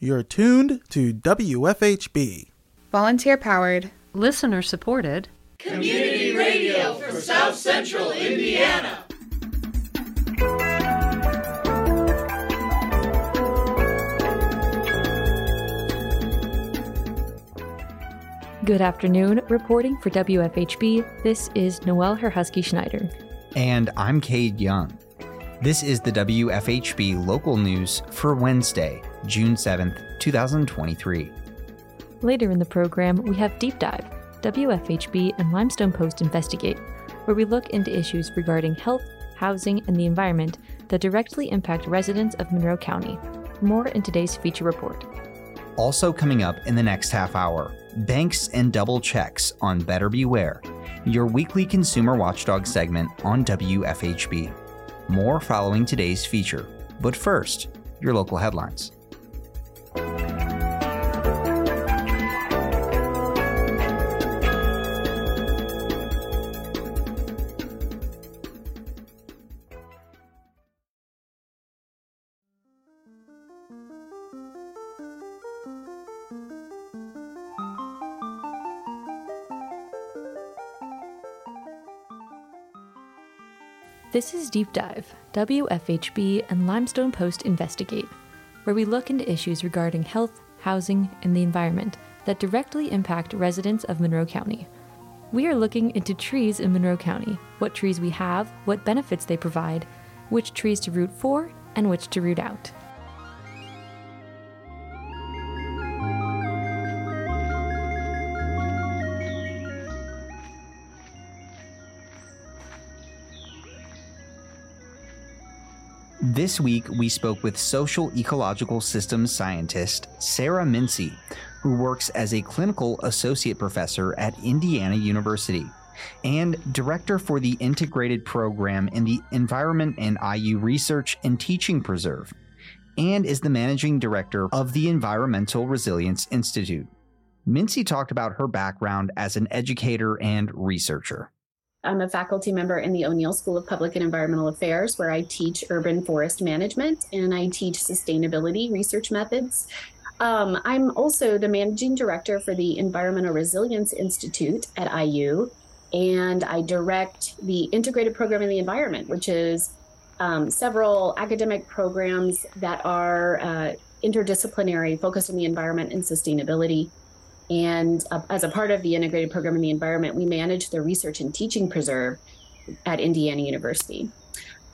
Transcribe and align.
You're 0.00 0.22
tuned 0.22 0.80
to 0.90 1.12
WFHB. 1.12 2.50
Volunteer 2.92 3.36
powered, 3.36 3.90
listener 4.12 4.62
supported, 4.62 5.28
community 5.58 6.36
radio 6.36 6.94
for 6.94 7.20
South 7.20 7.56
Central 7.56 8.12
Indiana. 8.12 9.04
Good 18.64 18.80
afternoon. 18.80 19.40
Reporting 19.48 19.96
for 19.96 20.10
WFHB, 20.10 21.24
this 21.24 21.50
is 21.56 21.84
Noelle 21.86 22.14
Herhusky 22.14 22.62
Schneider. 22.62 23.10
And 23.56 23.90
I'm 23.96 24.20
Kade 24.20 24.60
Young. 24.60 24.96
This 25.60 25.82
is 25.82 26.00
the 26.00 26.12
WFHB 26.12 27.26
local 27.26 27.56
news 27.56 28.02
for 28.12 28.36
Wednesday, 28.36 29.02
June 29.26 29.54
7th, 29.54 30.18
2023. 30.18 31.32
Later 32.22 32.50
in 32.50 32.58
the 32.58 32.64
program, 32.64 33.16
we 33.16 33.36
have 33.36 33.58
Deep 33.58 33.78
Dive, 33.78 34.04
WFHB 34.42 35.38
and 35.38 35.52
Limestone 35.52 35.92
Post 35.92 36.20
Investigate, 36.20 36.78
where 37.24 37.34
we 37.34 37.44
look 37.44 37.70
into 37.70 37.96
issues 37.96 38.32
regarding 38.36 38.74
health, 38.74 39.02
housing, 39.36 39.82
and 39.86 39.96
the 39.96 40.06
environment 40.06 40.58
that 40.88 41.00
directly 41.00 41.50
impact 41.50 41.86
residents 41.86 42.34
of 42.36 42.50
Monroe 42.50 42.76
County. 42.76 43.18
More 43.60 43.88
in 43.88 44.02
today's 44.02 44.36
feature 44.36 44.64
report. 44.64 45.04
Also, 45.76 46.12
coming 46.12 46.42
up 46.42 46.56
in 46.66 46.74
the 46.74 46.82
next 46.82 47.10
half 47.10 47.36
hour, 47.36 47.72
banks 47.98 48.48
and 48.48 48.72
double 48.72 49.00
checks 49.00 49.52
on 49.60 49.80
Better 49.80 50.08
Beware, 50.08 50.60
your 51.04 51.26
weekly 51.26 51.64
consumer 51.64 52.16
watchdog 52.16 52.66
segment 52.66 53.10
on 53.24 53.44
WFHB. 53.44 54.52
More 55.08 55.40
following 55.40 55.84
today's 55.84 56.26
feature. 56.26 56.68
But 57.00 57.14
first, 57.14 57.68
your 58.00 58.12
local 58.12 58.38
headlines. 58.38 58.92
This 84.18 84.34
is 84.34 84.50
Deep 84.50 84.72
Dive, 84.72 85.14
WFHB 85.32 86.46
and 86.50 86.66
Limestone 86.66 87.12
Post 87.12 87.42
Investigate, 87.42 88.08
where 88.64 88.74
we 88.74 88.84
look 88.84 89.10
into 89.10 89.30
issues 89.30 89.62
regarding 89.62 90.02
health, 90.02 90.40
housing, 90.58 91.08
and 91.22 91.36
the 91.36 91.44
environment 91.44 91.98
that 92.24 92.40
directly 92.40 92.90
impact 92.90 93.32
residents 93.32 93.84
of 93.84 94.00
Monroe 94.00 94.26
County. 94.26 94.66
We 95.30 95.46
are 95.46 95.54
looking 95.54 95.94
into 95.94 96.14
trees 96.14 96.58
in 96.58 96.72
Monroe 96.72 96.96
County, 96.96 97.38
what 97.60 97.76
trees 97.76 98.00
we 98.00 98.10
have, 98.10 98.50
what 98.64 98.84
benefits 98.84 99.24
they 99.24 99.36
provide, 99.36 99.86
which 100.30 100.52
trees 100.52 100.80
to 100.80 100.90
root 100.90 101.12
for, 101.12 101.52
and 101.76 101.88
which 101.88 102.08
to 102.08 102.20
root 102.20 102.40
out. 102.40 102.72
This 116.38 116.60
week, 116.60 116.88
we 116.88 117.08
spoke 117.08 117.42
with 117.42 117.58
social 117.58 118.16
ecological 118.16 118.80
systems 118.80 119.32
scientist 119.32 120.06
Sarah 120.22 120.64
Mincey, 120.64 121.12
who 121.62 121.74
works 121.74 122.10
as 122.10 122.32
a 122.32 122.42
clinical 122.42 123.00
associate 123.02 123.58
professor 123.58 124.16
at 124.20 124.38
Indiana 124.44 124.94
University 124.94 125.66
and 126.22 126.56
director 126.72 127.18
for 127.18 127.40
the 127.40 127.56
integrated 127.58 128.24
program 128.24 128.86
in 128.92 129.02
the 129.02 129.18
Environment 129.32 129.96
and 129.98 130.16
IU 130.22 130.58
Research 130.58 131.18
and 131.24 131.40
Teaching 131.40 131.82
Preserve, 131.82 132.32
and 132.96 133.26
is 133.26 133.40
the 133.40 133.50
managing 133.50 133.98
director 133.98 134.46
of 134.54 134.72
the 134.72 134.88
Environmental 134.88 135.66
Resilience 135.66 136.28
Institute. 136.30 136.86
Mincey 137.46 137.82
talked 137.82 138.12
about 138.12 138.34
her 138.34 138.46
background 138.46 139.10
as 139.16 139.36
an 139.36 139.48
educator 139.50 140.22
and 140.22 140.52
researcher. 140.54 141.32
I'm 141.88 142.02
a 142.02 142.08
faculty 142.08 142.52
member 142.52 142.78
in 142.78 142.92
the 142.92 143.06
O'Neill 143.06 143.32
School 143.32 143.56
of 143.56 143.66
Public 143.66 143.96
and 143.96 144.04
Environmental 144.04 144.48
Affairs, 144.48 144.98
where 144.98 145.10
I 145.10 145.22
teach 145.22 145.64
urban 145.70 146.04
forest 146.04 146.42
management 146.42 147.06
and 147.14 147.34
I 147.34 147.48
teach 147.48 147.78
sustainability 147.78 148.70
research 148.70 149.10
methods. 149.10 149.66
Um, 150.20 150.60
I'm 150.66 150.90
also 150.98 151.38
the 151.38 151.48
managing 151.48 151.94
director 151.94 152.40
for 152.40 152.54
the 152.54 152.76
Environmental 152.76 153.32
Resilience 153.32 153.94
Institute 153.94 154.66
at 154.76 154.92
IU, 155.06 155.50
and 155.94 156.44
I 156.44 156.60
direct 156.60 157.34
the 157.44 157.64
integrated 157.64 158.14
program 158.14 158.42
in 158.42 158.50
the 158.50 158.58
environment, 158.58 159.08
which 159.08 159.28
is 159.30 159.70
um, 160.20 160.50
several 160.50 161.14
academic 161.16 161.68
programs 161.68 162.44
that 162.56 162.84
are 162.84 163.40
uh, 163.40 163.72
interdisciplinary, 164.04 165.00
focused 165.00 165.30
on 165.30 165.36
the 165.36 165.46
environment 165.46 165.94
and 165.94 166.02
sustainability. 166.02 166.90
And 167.50 168.04
uh, 168.10 168.22
as 168.28 168.44
a 168.44 168.48
part 168.48 168.70
of 168.70 168.82
the 168.82 168.94
integrated 168.94 169.30
program 169.30 169.54
in 169.56 169.62
the 169.62 169.70
environment, 169.70 170.14
we 170.14 170.26
manage 170.26 170.70
the 170.70 170.82
research 170.82 171.20
and 171.20 171.34
teaching 171.34 171.68
preserve 171.68 172.18
at 172.84 173.00
Indiana 173.00 173.42
University. 173.42 174.10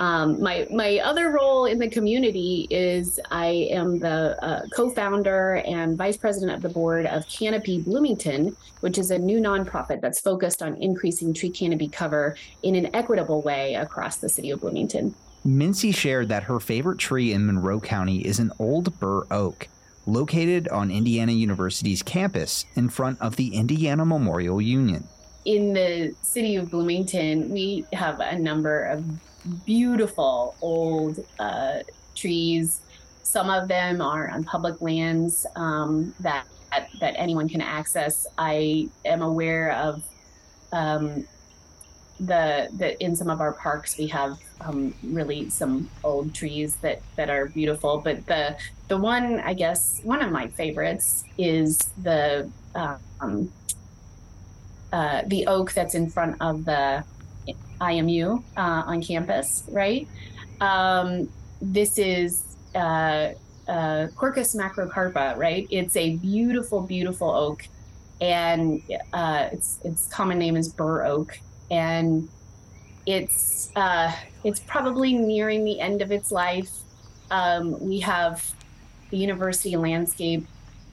Um, 0.01 0.43
my 0.43 0.67
my 0.73 0.99
other 0.99 1.31
role 1.31 1.67
in 1.67 1.79
the 1.79 1.89
community 1.89 2.67
is 2.69 3.21
I 3.31 3.69
am 3.71 4.01
the 4.01 4.37
uh, 4.45 4.67
co-founder 4.75 5.63
and 5.67 5.97
vice 5.97 6.17
president 6.17 6.53
of 6.53 6.63
the 6.63 6.69
board 6.69 7.07
of 7.07 7.29
Canopy 7.29 7.81
Bloomington, 7.81 8.57
which 8.81 8.99
is 8.99 9.13
a 9.13 9.19
new 9.19 9.39
nonprofit 9.39 10.01
that's 10.01 10.21
focused 10.21 10.63
on 10.63 10.75
increasing 10.83 11.33
tree 11.33 11.51
canopy 11.51 11.89
cover 11.89 12.37
in 12.65 12.75
an 12.75 12.95
equitable 12.95 13.41
way 13.43 13.75
across 13.75 14.17
the 14.17 14.29
city 14.29 14.51
of 14.51 14.61
Bloomington. 14.61 15.15
Mincey 15.45 15.93
shared 15.93 16.29
that 16.29 16.45
her 16.45 16.59
favorite 16.59 16.99
tree 16.99 17.33
in 17.33 17.47
Monroe 17.47 17.79
County 17.79 18.27
is 18.27 18.41
an 18.41 18.51
old 18.59 18.99
bur 18.99 19.27
oak 19.31 19.69
located 20.07 20.69
on 20.69 20.91
Indiana 20.91 21.33
University's 21.33 22.03
campus 22.03 22.65
in 22.75 22.89
front 22.89 23.21
of 23.21 23.37
the 23.37 23.55
Indiana 23.55 24.05
Memorial 24.05 24.61
Union. 24.61 25.07
In 25.45 25.75
the 25.75 26.15
city 26.23 26.57
of 26.57 26.71
Bloomington, 26.71 27.51
we 27.51 27.85
have 27.93 28.21
a 28.21 28.39
number 28.39 28.85
of 28.85 29.05
beautiful 29.67 30.55
old 30.61 31.25
uh, 31.39 31.81
trees. 32.15 32.81
Some 33.23 33.51
of 33.51 33.69
them 33.69 34.01
are 34.01 34.31
on 34.31 34.45
public 34.45 34.81
lands 34.81 35.47
um, 35.57 36.15
that, 36.21 36.47
that, 37.01 37.15
anyone 37.17 37.49
can 37.49 37.61
access. 37.61 38.27
I 38.39 38.89
am 39.05 39.23
aware 39.23 39.73
of 39.73 40.03
um, 40.73 41.27
the 42.21 42.69
the 42.77 43.03
in 43.03 43.17
some 43.17 43.29
of 43.29 43.41
our 43.41 43.53
parks 43.53 43.99
we 43.99 44.07
have 44.07 44.39
um, 44.61 44.95
really 45.03 45.51
some 45.51 45.91
old 46.05 46.33
trees 46.33 46.77
that 46.77 47.03
that 47.17 47.29
are 47.29 47.47
beautiful 47.47 47.99
but 47.99 48.25
the 48.27 48.57
the 48.89 48.97
one 48.97 49.41
i 49.41 49.53
guess 49.53 50.01
one 50.05 50.23
of 50.23 50.31
my 50.31 50.47
favorites 50.49 51.25
is 51.37 51.79
the 52.03 52.49
um, 53.21 53.51
uh, 54.95 55.23
the 55.27 55.45
oak 55.49 55.73
that's 55.73 55.97
in 55.97 56.09
front 56.09 56.37
of 56.41 56.65
the 56.65 57.03
imu 57.81 58.43
uh, 58.57 58.83
on 58.87 59.03
campus 59.03 59.65
right? 59.69 60.07
Um, 60.61 61.29
this 61.61 61.99
is 61.99 62.45
uh, 62.75 63.33
uh, 63.67 64.07
Quercus 64.15 64.55
macrocarpa 64.55 65.37
right? 65.37 65.67
It's 65.71 65.97
a 65.97 66.17
beautiful 66.17 66.81
beautiful 66.81 67.31
oak 67.31 67.67
and 68.21 68.83
uh, 69.13 69.49
its 69.51 69.81
its 69.85 70.07
common 70.09 70.39
name 70.39 70.57
is 70.57 70.69
bur 70.69 71.05
oak 71.05 71.39
and 71.71 72.29
it's 73.07 73.71
uh, 73.77 74.13
it's 74.45 74.61
probably 74.61 75.13
nearing 75.13 75.65
the 75.65 75.81
end 75.81 76.03
of 76.03 76.13
its 76.13 76.31
life. 76.31 76.71
Um, 77.31 77.79
we 77.81 78.01
have 78.01 78.53
the 79.11 79.17
university 79.17 79.77
landscape 79.77 80.47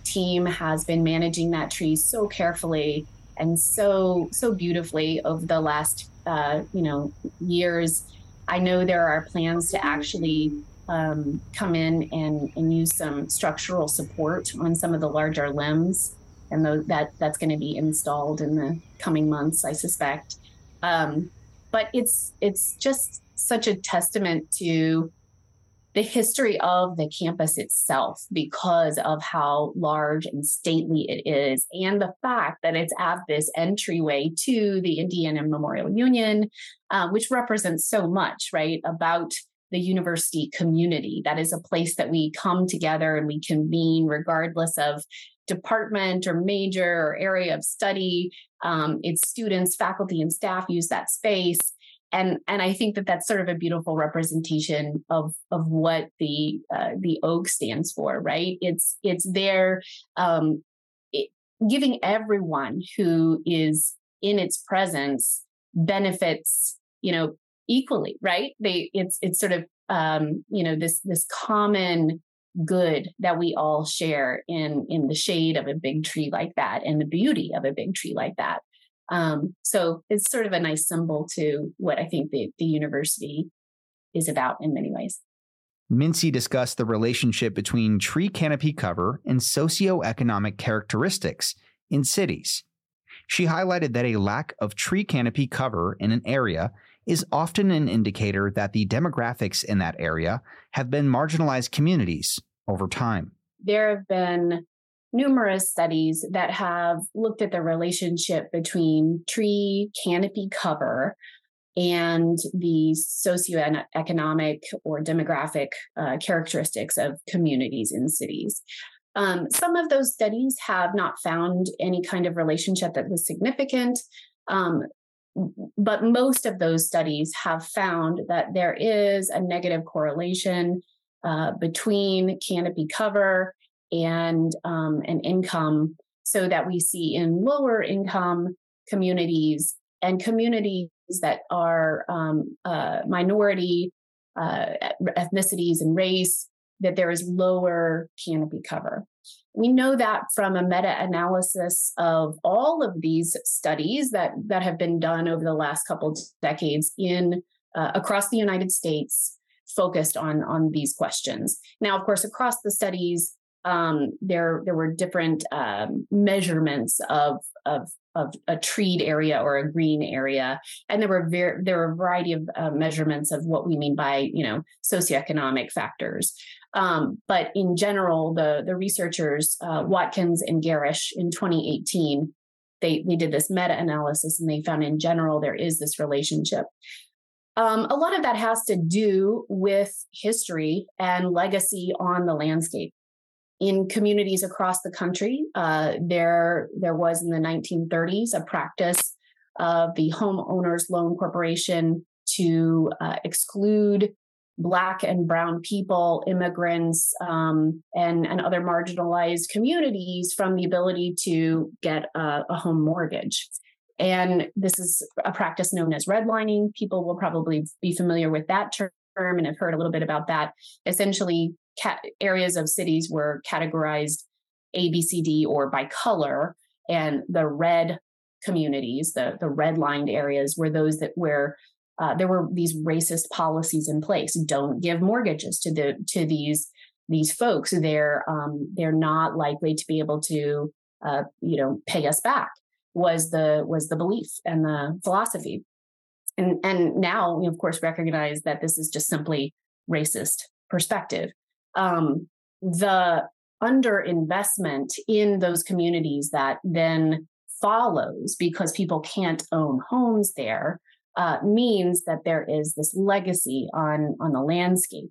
team 0.03 0.45
has 0.45 0.83
been 0.83 1.03
managing 1.03 1.51
that 1.51 1.71
tree 1.71 1.95
so 1.95 2.27
carefully 2.27 3.05
and 3.37 3.59
so 3.59 4.27
so 4.31 4.53
beautifully 4.53 5.21
over 5.23 5.45
the 5.45 5.59
last 5.59 6.09
uh, 6.25 6.61
you 6.73 6.81
know 6.81 7.11
years. 7.39 8.03
I 8.47 8.59
know 8.59 8.83
there 8.83 9.07
are 9.07 9.21
plans 9.31 9.71
to 9.71 9.85
actually 9.85 10.51
um, 10.89 11.41
come 11.53 11.73
in 11.73 12.09
and, 12.11 12.51
and 12.57 12.73
use 12.73 12.93
some 12.93 13.29
structural 13.29 13.87
support 13.87 14.51
on 14.59 14.75
some 14.75 14.93
of 14.93 14.99
the 14.99 15.07
larger 15.07 15.49
limbs, 15.49 16.15
and 16.49 16.65
that 16.65 17.11
that's 17.17 17.37
going 17.37 17.51
to 17.51 17.57
be 17.57 17.77
installed 17.77 18.41
in 18.41 18.55
the 18.55 18.79
coming 18.99 19.29
months, 19.29 19.63
I 19.63 19.71
suspect. 19.71 20.35
Um, 20.83 21.29
but 21.71 21.89
it's 21.93 22.33
it's 22.41 22.75
just 22.75 23.21
such 23.35 23.67
a 23.67 23.75
testament 23.75 24.51
to 24.57 25.11
the 25.93 26.01
history 26.01 26.57
of 26.61 26.95
the 26.95 27.09
campus 27.09 27.57
itself 27.57 28.25
because 28.31 28.97
of 28.99 29.21
how 29.21 29.73
large 29.75 30.25
and 30.25 30.45
stately 30.45 31.05
it 31.09 31.29
is, 31.29 31.65
and 31.73 32.01
the 32.01 32.13
fact 32.21 32.61
that 32.63 32.75
it's 32.75 32.93
at 32.97 33.19
this 33.27 33.51
entryway 33.57 34.31
to 34.43 34.79
the 34.81 34.99
Indiana 34.99 35.43
Memorial 35.43 35.89
Union, 35.89 36.49
uh, 36.91 37.09
which 37.09 37.29
represents 37.29 37.87
so 37.87 38.07
much, 38.07 38.49
right, 38.53 38.79
about 38.85 39.33
the 39.71 39.79
university 39.79 40.49
community. 40.53 41.21
That 41.23 41.39
is 41.39 41.53
a 41.53 41.59
place 41.59 41.95
that 41.95 42.09
we 42.09 42.31
come 42.31 42.67
together 42.67 43.15
and 43.15 43.27
we 43.27 43.39
convene 43.39 44.05
regardless 44.05 44.77
of 44.77 45.03
department 45.47 46.27
or 46.27 46.41
major 46.41 46.85
or 46.85 47.17
area 47.17 47.55
of 47.55 47.63
study. 47.63 48.31
Um, 48.63 48.99
it's 49.03 49.27
students, 49.27 49.75
faculty, 49.75 50.21
and 50.21 50.31
staff 50.31 50.65
use 50.69 50.87
that 50.87 51.09
space. 51.09 51.59
And, 52.13 52.39
and 52.47 52.61
I 52.61 52.73
think 52.73 52.95
that 52.95 53.05
that's 53.05 53.27
sort 53.27 53.41
of 53.41 53.47
a 53.47 53.55
beautiful 53.55 53.95
representation 53.95 55.03
of 55.09 55.33
of 55.49 55.67
what 55.67 56.09
the 56.19 56.59
uh, 56.75 56.89
the 56.99 57.19
oak 57.23 57.47
stands 57.47 57.93
for, 57.93 58.19
right? 58.19 58.57
It's 58.59 58.97
it's 59.01 59.25
there 59.31 59.81
um, 60.17 60.61
it, 61.13 61.29
giving 61.69 62.03
everyone 62.03 62.81
who 62.97 63.41
is 63.45 63.95
in 64.21 64.39
its 64.39 64.57
presence 64.57 65.43
benefits, 65.73 66.77
you 67.01 67.13
know, 67.13 67.35
equally, 67.71 68.17
right? 68.21 68.51
They 68.59 68.89
it's 68.93 69.17
it's 69.21 69.39
sort 69.39 69.53
of 69.53 69.65
um, 69.89 70.43
you 70.49 70.63
know 70.63 70.75
this 70.75 70.99
this 71.01 71.25
common 71.31 72.21
good 72.65 73.09
that 73.19 73.39
we 73.39 73.55
all 73.57 73.85
share 73.85 74.43
in 74.47 74.85
in 74.89 75.07
the 75.07 75.15
shade 75.15 75.55
of 75.55 75.67
a 75.67 75.73
big 75.73 76.03
tree 76.03 76.29
like 76.31 76.53
that 76.55 76.83
and 76.85 76.99
the 76.99 77.05
beauty 77.05 77.51
of 77.55 77.63
a 77.65 77.71
big 77.71 77.95
tree 77.95 78.13
like 78.15 78.35
that. 78.37 78.59
Um, 79.09 79.55
so 79.63 80.03
it's 80.09 80.29
sort 80.31 80.45
of 80.45 80.53
a 80.53 80.59
nice 80.59 80.87
symbol 80.87 81.27
to 81.35 81.73
what 81.77 81.99
I 81.99 82.05
think 82.05 82.31
the, 82.31 82.49
the 82.57 82.65
university 82.65 83.49
is 84.13 84.29
about 84.29 84.57
in 84.61 84.73
many 84.73 84.91
ways. 84.91 85.19
Mincey 85.89 86.31
discussed 86.31 86.77
the 86.77 86.85
relationship 86.85 87.53
between 87.53 87.99
tree 87.99 88.29
canopy 88.29 88.71
cover 88.71 89.19
and 89.25 89.41
socioeconomic 89.41 90.57
characteristics 90.57 91.55
in 91.89 92.05
cities. 92.05 92.63
She 93.27 93.45
highlighted 93.45 93.93
that 93.93 94.05
a 94.05 94.15
lack 94.15 94.53
of 94.61 94.75
tree 94.75 95.03
canopy 95.03 95.47
cover 95.47 95.97
in 95.99 96.13
an 96.13 96.21
area 96.25 96.71
is 97.05 97.25
often 97.31 97.71
an 97.71 97.87
indicator 97.87 98.51
that 98.55 98.73
the 98.73 98.85
demographics 98.85 99.63
in 99.63 99.79
that 99.79 99.95
area 99.99 100.41
have 100.71 100.89
been 100.89 101.07
marginalized 101.07 101.71
communities 101.71 102.39
over 102.67 102.87
time. 102.87 103.31
There 103.59 103.95
have 103.95 104.07
been 104.07 104.65
numerous 105.13 105.69
studies 105.69 106.25
that 106.31 106.51
have 106.51 106.99
looked 107.13 107.41
at 107.41 107.51
the 107.51 107.61
relationship 107.61 108.51
between 108.51 109.23
tree 109.27 109.91
canopy 110.03 110.47
cover 110.51 111.15
and 111.77 112.37
the 112.53 112.95
socioeconomic 112.95 114.59
or 114.83 115.01
demographic 115.01 115.67
uh, 115.97 116.17
characteristics 116.17 116.97
of 116.97 117.19
communities 117.29 117.91
in 117.93 118.09
cities. 118.09 118.61
Um, 119.15 119.47
some 119.51 119.75
of 119.75 119.89
those 119.89 120.13
studies 120.13 120.55
have 120.67 120.91
not 120.93 121.15
found 121.21 121.67
any 121.79 122.01
kind 122.01 122.25
of 122.25 122.37
relationship 122.37 122.93
that 122.93 123.09
was 123.09 123.25
significant. 123.25 123.99
Um, 124.47 124.83
but 125.77 126.03
most 126.03 126.45
of 126.45 126.59
those 126.59 126.87
studies 126.87 127.31
have 127.43 127.65
found 127.65 128.21
that 128.27 128.53
there 128.53 128.73
is 128.73 129.29
a 129.29 129.39
negative 129.39 129.85
correlation 129.85 130.81
uh, 131.23 131.51
between 131.51 132.39
canopy 132.39 132.87
cover 132.87 133.55
and 133.91 134.51
um, 134.63 135.01
an 135.05 135.19
income, 135.21 135.95
so 136.23 136.47
that 136.47 136.67
we 136.67 136.79
see 136.79 137.15
in 137.15 137.43
lower 137.43 137.81
income 137.81 138.55
communities 138.87 139.75
and 140.01 140.23
communities 140.23 140.89
that 141.21 141.41
are 141.49 142.05
um, 142.09 142.57
uh, 142.65 142.99
minority 143.07 143.91
uh, 144.39 144.67
ethnicities 145.17 145.81
and 145.81 145.95
race 145.95 146.47
that 146.79 146.95
there 146.95 147.11
is 147.11 147.23
lower 147.27 148.09
canopy 148.25 148.61
cover. 148.67 149.05
We 149.53 149.67
know 149.67 149.95
that 149.95 150.23
from 150.33 150.55
a 150.55 150.63
meta-analysis 150.63 151.93
of 151.97 152.37
all 152.43 152.83
of 152.83 153.01
these 153.01 153.35
studies 153.43 154.11
that 154.11 154.31
that 154.47 154.63
have 154.63 154.77
been 154.77 154.99
done 154.99 155.27
over 155.27 155.43
the 155.43 155.53
last 155.53 155.83
couple 155.87 156.15
decades 156.41 156.93
in 156.97 157.43
uh, 157.75 157.91
across 157.95 158.29
the 158.29 158.37
United 158.37 158.71
States, 158.71 159.37
focused 159.75 160.17
on 160.17 160.43
on 160.43 160.71
these 160.71 160.93
questions. 160.93 161.59
Now, 161.79 161.97
of 161.97 162.05
course, 162.05 162.23
across 162.23 162.61
the 162.61 162.71
studies, 162.71 163.35
um, 163.65 164.11
there 164.21 164.61
there 164.65 164.75
were 164.75 164.93
different 164.93 165.43
um, 165.51 166.07
measurements 166.11 166.99
of 167.09 167.37
of 167.65 167.89
of 168.15 168.33
a 168.47 168.57
treed 168.57 169.01
area 169.01 169.39
or 169.41 169.57
a 169.57 169.71
green 169.71 170.01
area, 170.01 170.59
and 170.89 171.01
there 171.01 171.09
were 171.09 171.27
ver- 171.29 171.61
there 171.63 171.77
were 171.77 171.91
a 171.91 171.95
variety 171.95 172.33
of 172.33 172.49
uh, 172.55 172.71
measurements 172.71 173.31
of 173.31 173.45
what 173.45 173.67
we 173.67 173.77
mean 173.77 173.95
by 173.95 174.29
you 174.33 174.43
know 174.43 174.63
socioeconomic 174.83 175.71
factors. 175.71 176.33
Um, 176.73 177.21
but 177.27 177.51
in 177.55 177.75
general, 177.75 178.33
the 178.33 178.63
the 178.65 178.75
researchers 178.75 179.57
uh, 179.61 179.83
Watkins 179.85 180.41
and 180.41 180.63
Gerrish 180.63 181.11
in 181.15 181.31
2018 181.31 182.33
they 182.81 183.03
they 183.07 183.15
did 183.15 183.31
this 183.31 183.49
meta 183.49 183.77
analysis 183.77 184.39
and 184.39 184.49
they 184.49 184.61
found 184.63 184.83
in 184.83 184.99
general 184.99 185.39
there 185.39 185.55
is 185.55 185.79
this 185.79 185.99
relationship. 185.99 186.65
Um, 187.57 187.85
a 187.85 187.95
lot 187.95 188.15
of 188.15 188.23
that 188.23 188.37
has 188.37 188.63
to 188.65 188.75
do 188.75 189.45
with 189.49 189.93
history 190.13 190.85
and 190.99 191.31
legacy 191.31 191.91
on 191.99 192.25
the 192.25 192.33
landscape 192.33 192.93
in 193.59 193.87
communities 193.89 194.41
across 194.41 194.81
the 194.81 194.91
country. 194.91 195.43
Uh, 195.53 195.93
there, 196.01 196.69
there 196.79 196.95
was 196.95 197.21
in 197.21 197.29
the 197.29 197.37
1930s 197.37 198.33
a 198.33 198.41
practice 198.45 199.15
of 199.59 199.93
the 199.95 200.11
Homeowners 200.11 200.89
Loan 200.89 201.17
Corporation 201.17 202.05
to 202.37 202.89
uh, 203.01 203.17
exclude 203.25 204.13
Black 204.61 205.03
and 205.03 205.27
Brown 205.27 205.61
people, 205.61 206.23
immigrants, 206.27 207.13
um, 207.27 207.83
and, 207.93 208.25
and 208.25 208.41
other 208.41 208.61
marginalized 208.61 209.49
communities 209.49 210.33
from 210.35 210.55
the 210.55 210.65
ability 210.65 211.15
to 211.23 211.71
get 211.81 212.05
a, 212.15 212.41
a 212.49 212.55
home 212.55 212.83
mortgage. 212.83 213.47
And 213.99 214.47
this 214.55 214.79
is 214.79 215.07
a 215.23 215.31
practice 215.31 215.73
known 215.73 215.93
as 215.93 216.05
redlining. 216.05 216.73
People 216.73 217.05
will 217.05 217.17
probably 217.17 217.67
be 217.81 217.95
familiar 217.95 218.29
with 218.29 218.47
that 218.47 218.73
term 218.75 218.91
and 219.17 219.45
have 219.45 219.57
heard 219.59 219.73
a 219.73 219.77
little 219.77 219.91
bit 219.91 220.03
about 220.03 220.27
that. 220.27 220.53
Essentially, 220.85 221.53
areas 222.19 222.55
of 222.55 222.67
cities 222.67 223.09
were 223.11 223.41
categorized 223.49 224.23
A, 224.73 224.89
B, 224.91 225.01
C, 225.01 225.21
D, 225.21 225.45
or 225.45 225.69
by 225.69 225.85
color, 225.85 226.55
and 226.89 227.23
the 227.29 227.47
red 227.47 227.99
communities, 228.43 229.13
the 229.13 229.37
the 229.39 229.49
red 229.49 229.77
lined 229.77 230.09
areas, 230.09 230.55
were 230.57 230.69
those 230.69 230.97
that 230.97 231.11
where 231.15 231.55
uh, 231.99 232.15
there 232.15 232.27
were 232.27 232.47
these 232.51 232.75
racist 232.77 233.29
policies 233.29 233.87
in 233.87 234.01
place. 234.01 234.33
Don't 234.33 234.81
give 234.81 235.01
mortgages 235.01 235.59
to 235.59 235.73
the 235.73 235.95
to 236.09 236.25
these 236.25 236.69
these 237.09 237.33
folks. 237.33 237.71
They're 237.71 238.23
um, 238.29 238.69
they're 238.73 238.91
not 238.91 239.35
likely 239.35 239.75
to 239.75 239.85
be 239.87 239.99
able 239.99 240.21
to 240.21 240.73
uh, 241.05 241.23
you 241.41 241.57
know 241.57 241.81
pay 241.87 242.07
us 242.07 242.21
back. 242.21 242.49
Was 242.93 243.31
the 243.31 243.63
was 243.65 243.87
the 243.87 243.95
belief 243.95 244.27
and 244.45 244.65
the 244.65 244.99
philosophy, 245.03 245.63
and 246.37 246.59
and 246.63 246.95
now 246.95 247.37
we 247.37 247.47
of 247.47 247.57
course 247.57 247.81
recognize 247.81 248.41
that 248.41 248.61
this 248.61 248.77
is 248.77 248.89
just 248.89 249.07
simply 249.07 249.53
racist 249.89 250.43
perspective 250.69 251.31
um, 251.75 252.27
the 252.61 253.23
underinvestment 253.61 254.89
in 255.07 255.39
those 255.39 255.63
communities 255.63 256.31
that 256.31 256.57
then 256.63 257.27
follows 257.61 258.35
because 258.39 258.71
people 258.71 258.99
can't 259.01 259.43
own 259.51 259.79
homes 259.89 260.33
there 260.33 260.79
uh, 261.17 261.37
means 261.43 262.03
that 262.05 262.23
there 262.23 262.45
is 262.47 262.73
this 262.75 262.93
legacy 262.95 263.67
on 263.73 264.15
on 264.19 264.31
the 264.31 264.41
landscape 264.41 265.09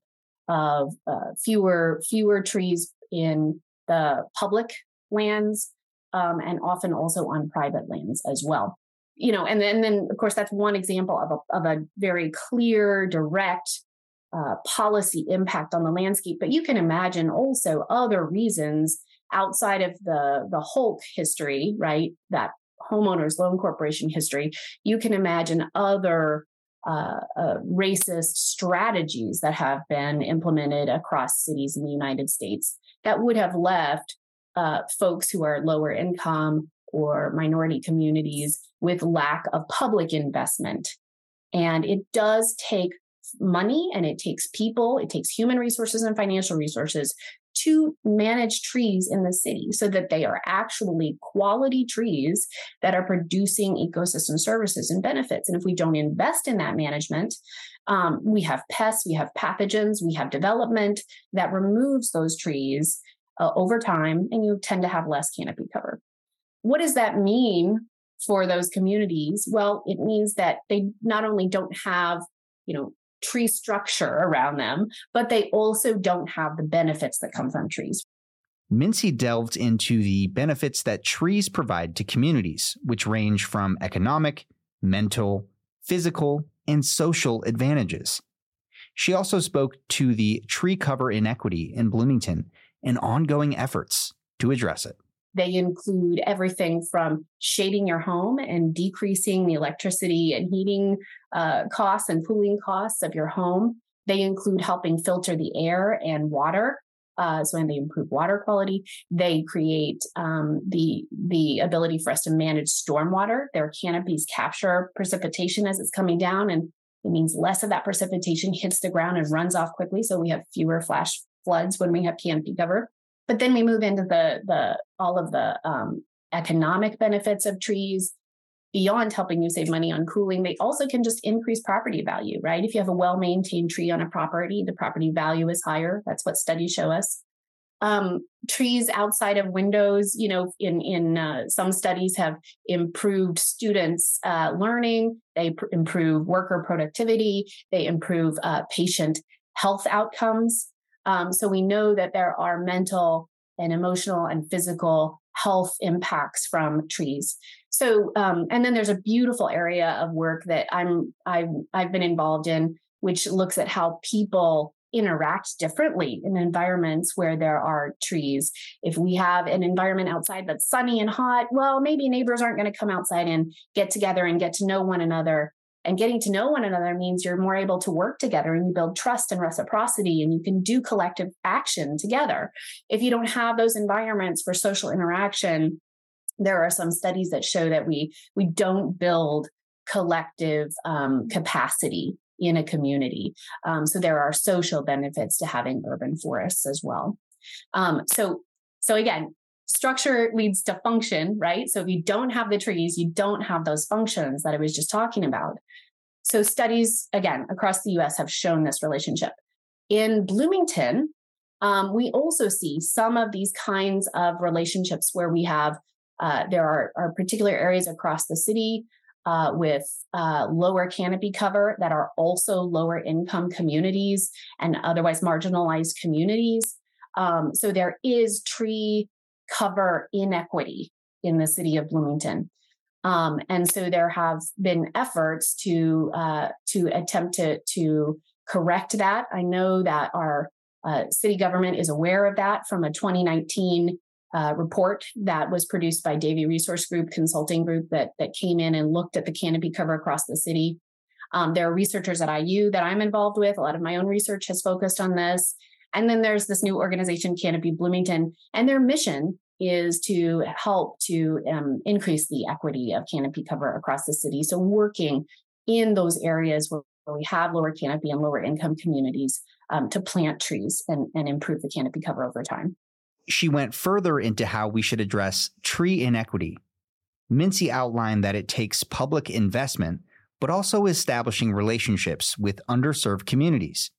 of 0.48 0.94
uh, 1.06 1.32
fewer 1.42 2.02
fewer 2.08 2.42
trees 2.42 2.92
in 3.12 3.60
the 3.88 4.24
public 4.38 4.72
lands 5.10 5.72
um, 6.12 6.40
and 6.40 6.58
often 6.62 6.92
also 6.92 7.28
on 7.28 7.50
private 7.50 7.88
lands 7.88 8.22
as 8.30 8.42
well 8.46 8.78
you 9.16 9.32
know 9.32 9.44
and 9.44 9.60
then, 9.60 9.76
and 9.76 9.84
then 9.84 10.08
of 10.10 10.16
course 10.16 10.34
that's 10.34 10.52
one 10.52 10.76
example 10.76 11.18
of 11.18 11.30
a, 11.30 11.56
of 11.56 11.64
a 11.66 11.84
very 11.98 12.30
clear 12.30 13.06
direct 13.06 13.82
uh, 14.32 14.54
policy 14.66 15.24
impact 15.28 15.74
on 15.74 15.82
the 15.82 15.90
landscape. 15.90 16.38
But 16.38 16.52
you 16.52 16.62
can 16.62 16.76
imagine 16.76 17.30
also 17.30 17.84
other 17.90 18.24
reasons 18.24 19.00
outside 19.32 19.82
of 19.82 19.98
the 20.04 20.48
the 20.50 20.60
HOLC 20.60 20.98
history, 21.14 21.74
right? 21.78 22.12
That 22.30 22.50
homeowners 22.90 23.38
loan 23.38 23.58
corporation 23.58 24.08
history. 24.08 24.50
You 24.84 24.98
can 24.98 25.12
imagine 25.12 25.68
other 25.74 26.46
uh, 26.86 27.20
uh, 27.36 27.54
racist 27.70 28.36
strategies 28.36 29.40
that 29.40 29.54
have 29.54 29.80
been 29.88 30.22
implemented 30.22 30.88
across 30.88 31.44
cities 31.44 31.76
in 31.76 31.84
the 31.84 31.90
United 31.90 32.30
States 32.30 32.78
that 33.04 33.20
would 33.20 33.36
have 33.36 33.54
left 33.54 34.16
uh, 34.56 34.80
folks 34.98 35.30
who 35.30 35.44
are 35.44 35.64
lower 35.64 35.92
income 35.92 36.70
or 36.92 37.32
minority 37.34 37.80
communities 37.80 38.60
with 38.80 39.02
lack 39.02 39.44
of 39.52 39.68
public 39.68 40.12
investment. 40.12 40.88
And 41.52 41.84
it 41.84 42.00
does 42.12 42.54
take 42.56 42.92
money 43.38 43.90
and 43.94 44.06
it 44.06 44.18
takes 44.18 44.48
people, 44.48 44.98
it 44.98 45.10
takes 45.10 45.28
human 45.28 45.58
resources 45.58 46.02
and 46.02 46.16
financial 46.16 46.56
resources 46.56 47.14
to 47.64 47.96
manage 48.04 48.62
trees 48.62 49.08
in 49.10 49.24
the 49.24 49.32
city 49.32 49.68
so 49.70 49.88
that 49.88 50.10
they 50.10 50.24
are 50.24 50.40
actually 50.46 51.16
quality 51.20 51.84
trees 51.84 52.46
that 52.82 52.94
are 52.94 53.06
producing 53.06 53.76
ecosystem 53.76 54.38
services 54.38 54.90
and 54.90 55.02
benefits. 55.02 55.48
And 55.48 55.58
if 55.58 55.64
we 55.64 55.74
don't 55.74 55.96
invest 55.96 56.48
in 56.48 56.58
that 56.58 56.76
management, 56.76 57.34
um, 57.86 58.20
we 58.22 58.42
have 58.42 58.62
pests, 58.70 59.06
we 59.06 59.14
have 59.14 59.30
pathogens, 59.36 59.98
we 60.04 60.14
have 60.14 60.30
development 60.30 61.00
that 61.32 61.52
removes 61.52 62.10
those 62.12 62.36
trees 62.36 63.00
uh, 63.40 63.50
over 63.56 63.78
time, 63.78 64.28
and 64.30 64.44
you 64.44 64.58
tend 64.62 64.82
to 64.82 64.88
have 64.88 65.08
less 65.08 65.30
canopy 65.30 65.64
cover. 65.72 66.00
What 66.62 66.80
does 66.80 66.94
that 66.94 67.16
mean 67.18 67.86
for 68.26 68.46
those 68.46 68.68
communities? 68.68 69.48
Well, 69.50 69.82
it 69.86 69.98
means 69.98 70.34
that 70.34 70.58
they 70.68 70.90
not 71.02 71.24
only 71.24 71.48
don't 71.48 71.76
have, 71.84 72.20
you 72.66 72.74
know, 72.74 72.92
tree 73.22 73.46
structure 73.46 74.08
around 74.08 74.58
them, 74.58 74.88
but 75.12 75.28
they 75.28 75.44
also 75.50 75.94
don't 75.94 76.28
have 76.30 76.56
the 76.56 76.62
benefits 76.62 77.18
that 77.18 77.32
come 77.32 77.50
from 77.50 77.68
trees. 77.68 78.04
Mincey 78.70 79.10
delved 79.10 79.56
into 79.56 80.02
the 80.02 80.28
benefits 80.28 80.84
that 80.84 81.04
trees 81.04 81.48
provide 81.48 81.96
to 81.96 82.04
communities, 82.04 82.76
which 82.84 83.06
range 83.06 83.44
from 83.44 83.76
economic, 83.80 84.46
mental, 84.80 85.48
physical, 85.82 86.46
and 86.68 86.84
social 86.84 87.42
advantages. 87.44 88.22
She 88.94 89.12
also 89.12 89.40
spoke 89.40 89.76
to 89.90 90.14
the 90.14 90.44
tree 90.46 90.76
cover 90.76 91.10
inequity 91.10 91.72
in 91.74 91.90
Bloomington 91.90 92.50
and 92.82 92.98
ongoing 92.98 93.56
efforts 93.56 94.12
to 94.38 94.50
address 94.52 94.86
it. 94.86 94.96
They 95.34 95.54
include 95.54 96.20
everything 96.26 96.82
from 96.90 97.26
shading 97.38 97.86
your 97.86 98.00
home 98.00 98.38
and 98.38 98.74
decreasing 98.74 99.46
the 99.46 99.54
electricity 99.54 100.32
and 100.34 100.52
heating 100.52 100.96
uh, 101.32 101.64
costs 101.72 102.08
and 102.08 102.26
cooling 102.26 102.58
costs 102.64 103.02
of 103.02 103.14
your 103.14 103.28
home. 103.28 103.80
They 104.06 104.22
include 104.22 104.60
helping 104.60 104.98
filter 104.98 105.36
the 105.36 105.52
air 105.54 106.00
and 106.04 106.30
water. 106.30 106.80
Uh, 107.16 107.44
so 107.44 107.58
when 107.58 107.66
they 107.66 107.76
improve 107.76 108.10
water 108.10 108.40
quality, 108.44 108.82
they 109.10 109.42
create 109.42 110.02
um, 110.16 110.62
the 110.66 111.04
the 111.28 111.60
ability 111.60 111.98
for 111.98 112.10
us 112.10 112.22
to 112.22 112.30
manage 112.30 112.68
stormwater. 112.68 113.46
Their 113.52 113.70
canopies 113.80 114.26
capture 114.34 114.90
precipitation 114.96 115.66
as 115.66 115.78
it's 115.78 115.90
coming 115.90 116.16
down, 116.16 116.50
and 116.50 116.72
it 117.04 117.10
means 117.10 117.34
less 117.36 117.62
of 117.62 117.68
that 117.70 117.84
precipitation 117.84 118.54
hits 118.54 118.80
the 118.80 118.90
ground 118.90 119.18
and 119.18 119.30
runs 119.30 119.54
off 119.54 119.72
quickly. 119.72 120.02
So 120.02 120.18
we 120.18 120.30
have 120.30 120.42
fewer 120.52 120.80
flash 120.80 121.20
floods 121.44 121.78
when 121.78 121.92
we 121.92 122.04
have 122.04 122.16
canopy 122.22 122.54
cover. 122.56 122.90
But 123.30 123.38
then 123.38 123.54
we 123.54 123.62
move 123.62 123.84
into 123.84 124.02
the 124.02 124.40
the 124.44 124.76
all 124.98 125.16
of 125.16 125.30
the 125.30 125.56
um, 125.64 126.02
economic 126.32 126.98
benefits 126.98 127.46
of 127.46 127.60
trees 127.60 128.12
beyond 128.72 129.12
helping 129.12 129.40
you 129.40 129.48
save 129.48 129.68
money 129.68 129.92
on 129.92 130.04
cooling. 130.04 130.42
They 130.42 130.56
also 130.58 130.88
can 130.88 131.04
just 131.04 131.20
increase 131.22 131.60
property 131.60 132.02
value, 132.02 132.40
right? 132.42 132.64
If 132.64 132.74
you 132.74 132.80
have 132.80 132.88
a 132.88 132.92
well 132.92 133.18
maintained 133.18 133.70
tree 133.70 133.88
on 133.92 134.00
a 134.00 134.08
property, 134.08 134.64
the 134.66 134.72
property 134.72 135.12
value 135.14 135.48
is 135.48 135.62
higher. 135.62 136.02
That's 136.06 136.26
what 136.26 136.38
studies 136.38 136.72
show 136.72 136.90
us. 136.90 137.22
Um, 137.80 138.26
trees 138.50 138.88
outside 138.88 139.38
of 139.38 139.46
windows, 139.46 140.16
you 140.18 140.28
know, 140.28 140.52
in 140.58 140.80
in 140.80 141.16
uh, 141.16 141.46
some 141.46 141.70
studies 141.70 142.16
have 142.16 142.34
improved 142.66 143.38
students' 143.38 144.18
uh, 144.24 144.54
learning. 144.58 145.20
They 145.36 145.50
pr- 145.50 145.66
improve 145.70 146.26
worker 146.26 146.64
productivity. 146.66 147.44
They 147.70 147.86
improve 147.86 148.38
uh, 148.42 148.62
patient 148.74 149.20
health 149.54 149.86
outcomes. 149.88 150.66
Um, 151.06 151.32
so 151.32 151.48
we 151.48 151.62
know 151.62 151.94
that 151.94 152.12
there 152.12 152.38
are 152.38 152.58
mental 152.58 153.28
and 153.58 153.72
emotional 153.72 154.26
and 154.26 154.48
physical 154.50 155.20
health 155.34 155.76
impacts 155.80 156.46
from 156.46 156.88
trees. 156.88 157.36
So, 157.70 158.12
um, 158.16 158.46
and 158.50 158.64
then 158.64 158.74
there's 158.74 158.88
a 158.88 158.96
beautiful 158.96 159.48
area 159.48 159.90
of 160.02 160.12
work 160.12 160.44
that 160.46 160.66
I'm 160.72 161.14
I've 161.24 161.48
I've 161.72 161.92
been 161.92 162.02
involved 162.02 162.46
in, 162.46 162.76
which 163.00 163.26
looks 163.26 163.58
at 163.58 163.68
how 163.68 164.00
people 164.02 164.74
interact 164.92 165.56
differently 165.58 166.20
in 166.24 166.36
environments 166.36 167.12
where 167.14 167.36
there 167.36 167.60
are 167.60 167.94
trees. 168.02 168.50
If 168.82 168.98
we 168.98 169.14
have 169.14 169.46
an 169.46 169.62
environment 169.62 170.08
outside 170.08 170.48
that's 170.48 170.68
sunny 170.68 171.00
and 171.00 171.08
hot, 171.08 171.46
well, 171.52 171.80
maybe 171.80 172.08
neighbors 172.08 172.42
aren't 172.42 172.58
going 172.58 172.70
to 172.70 172.76
come 172.76 172.90
outside 172.90 173.28
and 173.28 173.54
get 173.76 173.90
together 173.90 174.24
and 174.24 174.40
get 174.40 174.54
to 174.54 174.66
know 174.66 174.82
one 174.82 175.00
another 175.00 175.54
and 175.84 175.98
getting 175.98 176.20
to 176.20 176.30
know 176.30 176.50
one 176.50 176.64
another 176.64 176.94
means 176.94 177.24
you're 177.24 177.36
more 177.36 177.56
able 177.56 177.78
to 177.80 177.90
work 177.90 178.18
together 178.18 178.54
and 178.54 178.66
you 178.66 178.74
build 178.74 178.96
trust 178.96 179.32
and 179.32 179.40
reciprocity 179.40 180.22
and 180.22 180.32
you 180.32 180.40
can 180.42 180.62
do 180.62 180.80
collective 180.80 181.28
action 181.44 181.96
together. 181.98 182.52
If 182.88 183.02
you 183.02 183.10
don't 183.10 183.30
have 183.30 183.56
those 183.56 183.76
environments 183.76 184.42
for 184.42 184.52
social 184.52 184.90
interaction, 184.90 185.80
there 186.38 186.62
are 186.62 186.70
some 186.70 186.90
studies 186.90 187.30
that 187.30 187.44
show 187.44 187.68
that 187.68 187.86
we 187.86 188.12
we 188.34 188.46
don't 188.46 188.98
build 188.98 189.48
collective 189.90 190.68
um, 190.84 191.28
capacity 191.28 192.16
in 192.38 192.56
a 192.56 192.64
community. 192.64 193.34
Um, 193.66 193.86
so 193.86 194.00
there 194.00 194.20
are 194.20 194.32
social 194.32 194.82
benefits 194.82 195.36
to 195.38 195.46
having 195.46 195.82
urban 195.86 196.16
forests 196.16 196.66
as 196.66 196.80
well. 196.82 197.18
Um, 197.74 198.02
so 198.06 198.40
so 198.80 198.94
again, 198.94 199.34
structure 199.74 200.32
leads 200.34 200.62
to 200.62 200.80
function, 200.82 201.38
right? 201.38 201.68
So 201.68 201.80
if 201.80 201.88
you 201.88 202.02
don't 202.02 202.30
have 202.30 202.50
the 202.50 202.58
trees, 202.58 202.98
you 202.98 203.08
don't 203.08 203.42
have 203.42 203.64
those 203.64 203.84
functions 203.86 204.42
that 204.42 204.52
I 204.52 204.56
was 204.56 204.74
just 204.74 204.90
talking 204.90 205.24
about. 205.24 205.58
So 206.22 206.42
studies, 206.42 207.08
again, 207.12 207.46
across 207.50 207.82
the 207.82 207.92
US 207.92 208.18
have 208.18 208.30
shown 208.30 208.64
this 208.64 208.82
relationship. 208.82 209.32
In 209.88 210.26
Bloomington, 210.26 211.10
um, 211.60 211.94
we 211.94 212.10
also 212.10 212.48
see 212.48 212.80
some 212.80 213.16
of 213.16 213.30
these 213.30 213.52
kinds 213.52 214.08
of 214.14 214.34
relationships 214.40 215.10
where 215.12 215.28
we 215.28 215.44
have, 215.44 215.78
uh, 216.18 216.44
there 216.50 216.64
are, 216.64 216.92
are, 216.96 217.12
particular 217.12 217.52
areas 217.52 217.86
across 217.86 218.26
the 218.26 218.36
city 218.36 218.84
uh, 219.24 219.52
with 219.54 219.84
uh, 220.14 220.48
lower 220.50 220.88
canopy 220.88 221.30
cover 221.30 221.76
that 221.78 221.92
are 221.92 222.10
also 222.16 222.60
lower 222.60 222.98
income 222.98 223.50
communities 223.50 224.30
and 224.58 224.76
otherwise 224.82 225.20
marginalized 225.20 226.00
communities. 226.00 226.76
Um, 227.16 227.54
so 227.54 227.70
there 227.70 227.98
is 228.02 228.42
tree 228.42 229.08
cover 229.50 230.08
inequity 230.12 230.92
in 231.22 231.38
the 231.38 231.46
city 231.46 231.76
of 231.76 231.88
Bloomington. 231.88 232.50
Um, 233.04 233.40
and 233.48 233.70
so 233.70 233.88
there 233.88 234.10
have 234.10 234.40
been 234.60 234.90
efforts 234.94 235.54
to 235.62 236.10
uh, 236.14 236.48
to 236.68 236.88
attempt 236.88 237.34
to 237.34 237.58
to 237.74 238.20
correct 238.46 238.98
that. 238.98 239.26
I 239.32 239.42
know 239.42 239.82
that 239.82 240.10
our 240.14 240.50
uh, 240.84 241.04
city 241.10 241.36
government 241.36 241.78
is 241.78 241.88
aware 241.88 242.26
of 242.26 242.36
that 242.36 242.66
from 242.68 242.84
a 242.84 242.92
2019 242.92 243.98
uh, 244.34 244.54
report 244.56 245.04
that 245.16 245.50
was 245.50 245.64
produced 245.64 246.04
by 246.04 246.16
Davey 246.16 246.46
Resource 246.46 246.86
Group 246.86 247.10
Consulting 247.10 247.64
Group 247.64 247.88
that 247.90 248.10
that 248.18 248.34
came 248.34 248.60
in 248.60 248.74
and 248.74 248.92
looked 248.92 249.16
at 249.16 249.24
the 249.24 249.32
canopy 249.32 249.70
cover 249.70 249.94
across 249.94 250.26
the 250.26 250.36
city. 250.36 250.78
Um, 251.32 251.54
there 251.54 251.68
are 251.70 251.74
researchers 251.74 252.20
at 252.20 252.42
IU 252.42 252.70
that 252.72 252.82
I'm 252.82 253.00
involved 253.00 253.38
with. 253.38 253.56
A 253.56 253.60
lot 253.60 253.76
of 253.76 253.80
my 253.80 253.96
own 253.96 254.06
research 254.06 254.46
has 254.48 254.62
focused 254.62 255.00
on 255.00 255.14
this. 255.14 255.54
And 255.94 256.08
then 256.08 256.22
there's 256.22 256.46
this 256.46 256.62
new 256.62 256.76
organization, 256.76 257.36
Canopy 257.40 257.72
Bloomington, 257.72 258.32
and 258.54 258.68
their 258.68 258.80
mission 258.80 259.38
is 259.60 260.00
to 260.00 260.42
help 260.56 260.98
to 261.00 261.40
um, 261.50 261.80
increase 261.84 262.28
the 262.28 262.46
equity 262.50 262.92
of 262.92 263.04
canopy 263.12 263.44
cover 263.44 263.74
across 263.76 264.06
the 264.06 264.14
city. 264.14 264.42
So, 264.42 264.58
working 264.58 265.26
in 265.66 265.94
those 265.94 266.20
areas 266.22 266.68
where, 266.70 266.82
we 267.12 267.24
have 267.24 267.52
lower 267.54 267.72
canopy 267.72 268.10
and 268.10 268.20
lower 268.20 268.40
income 268.40 268.76
communities 268.76 269.42
um, 269.70 269.90
to 269.90 270.00
plant 270.00 270.40
trees 270.40 270.84
and, 270.86 271.08
and 271.14 271.28
improve 271.28 271.60
the 271.60 271.68
canopy 271.68 272.00
cover 272.00 272.24
over 272.24 272.42
time. 272.44 272.76
She 273.28 273.48
went 273.48 273.74
further 273.74 274.20
into 274.20 274.46
how 274.46 274.68
we 274.68 274.80
should 274.80 275.00
address 275.00 275.50
tree 275.62 276.04
inequity. 276.04 276.56
Mincey 277.28 277.70
outlined 277.70 278.22
that 278.22 278.36
it 278.36 278.46
takes 278.46 278.84
public 278.84 279.28
investment, 279.28 280.02
but 280.40 280.50
also 280.50 280.86
establishing 280.86 281.52
relationships 281.52 282.38
with 282.38 282.60
underserved 282.68 283.26
communities. 283.26 283.90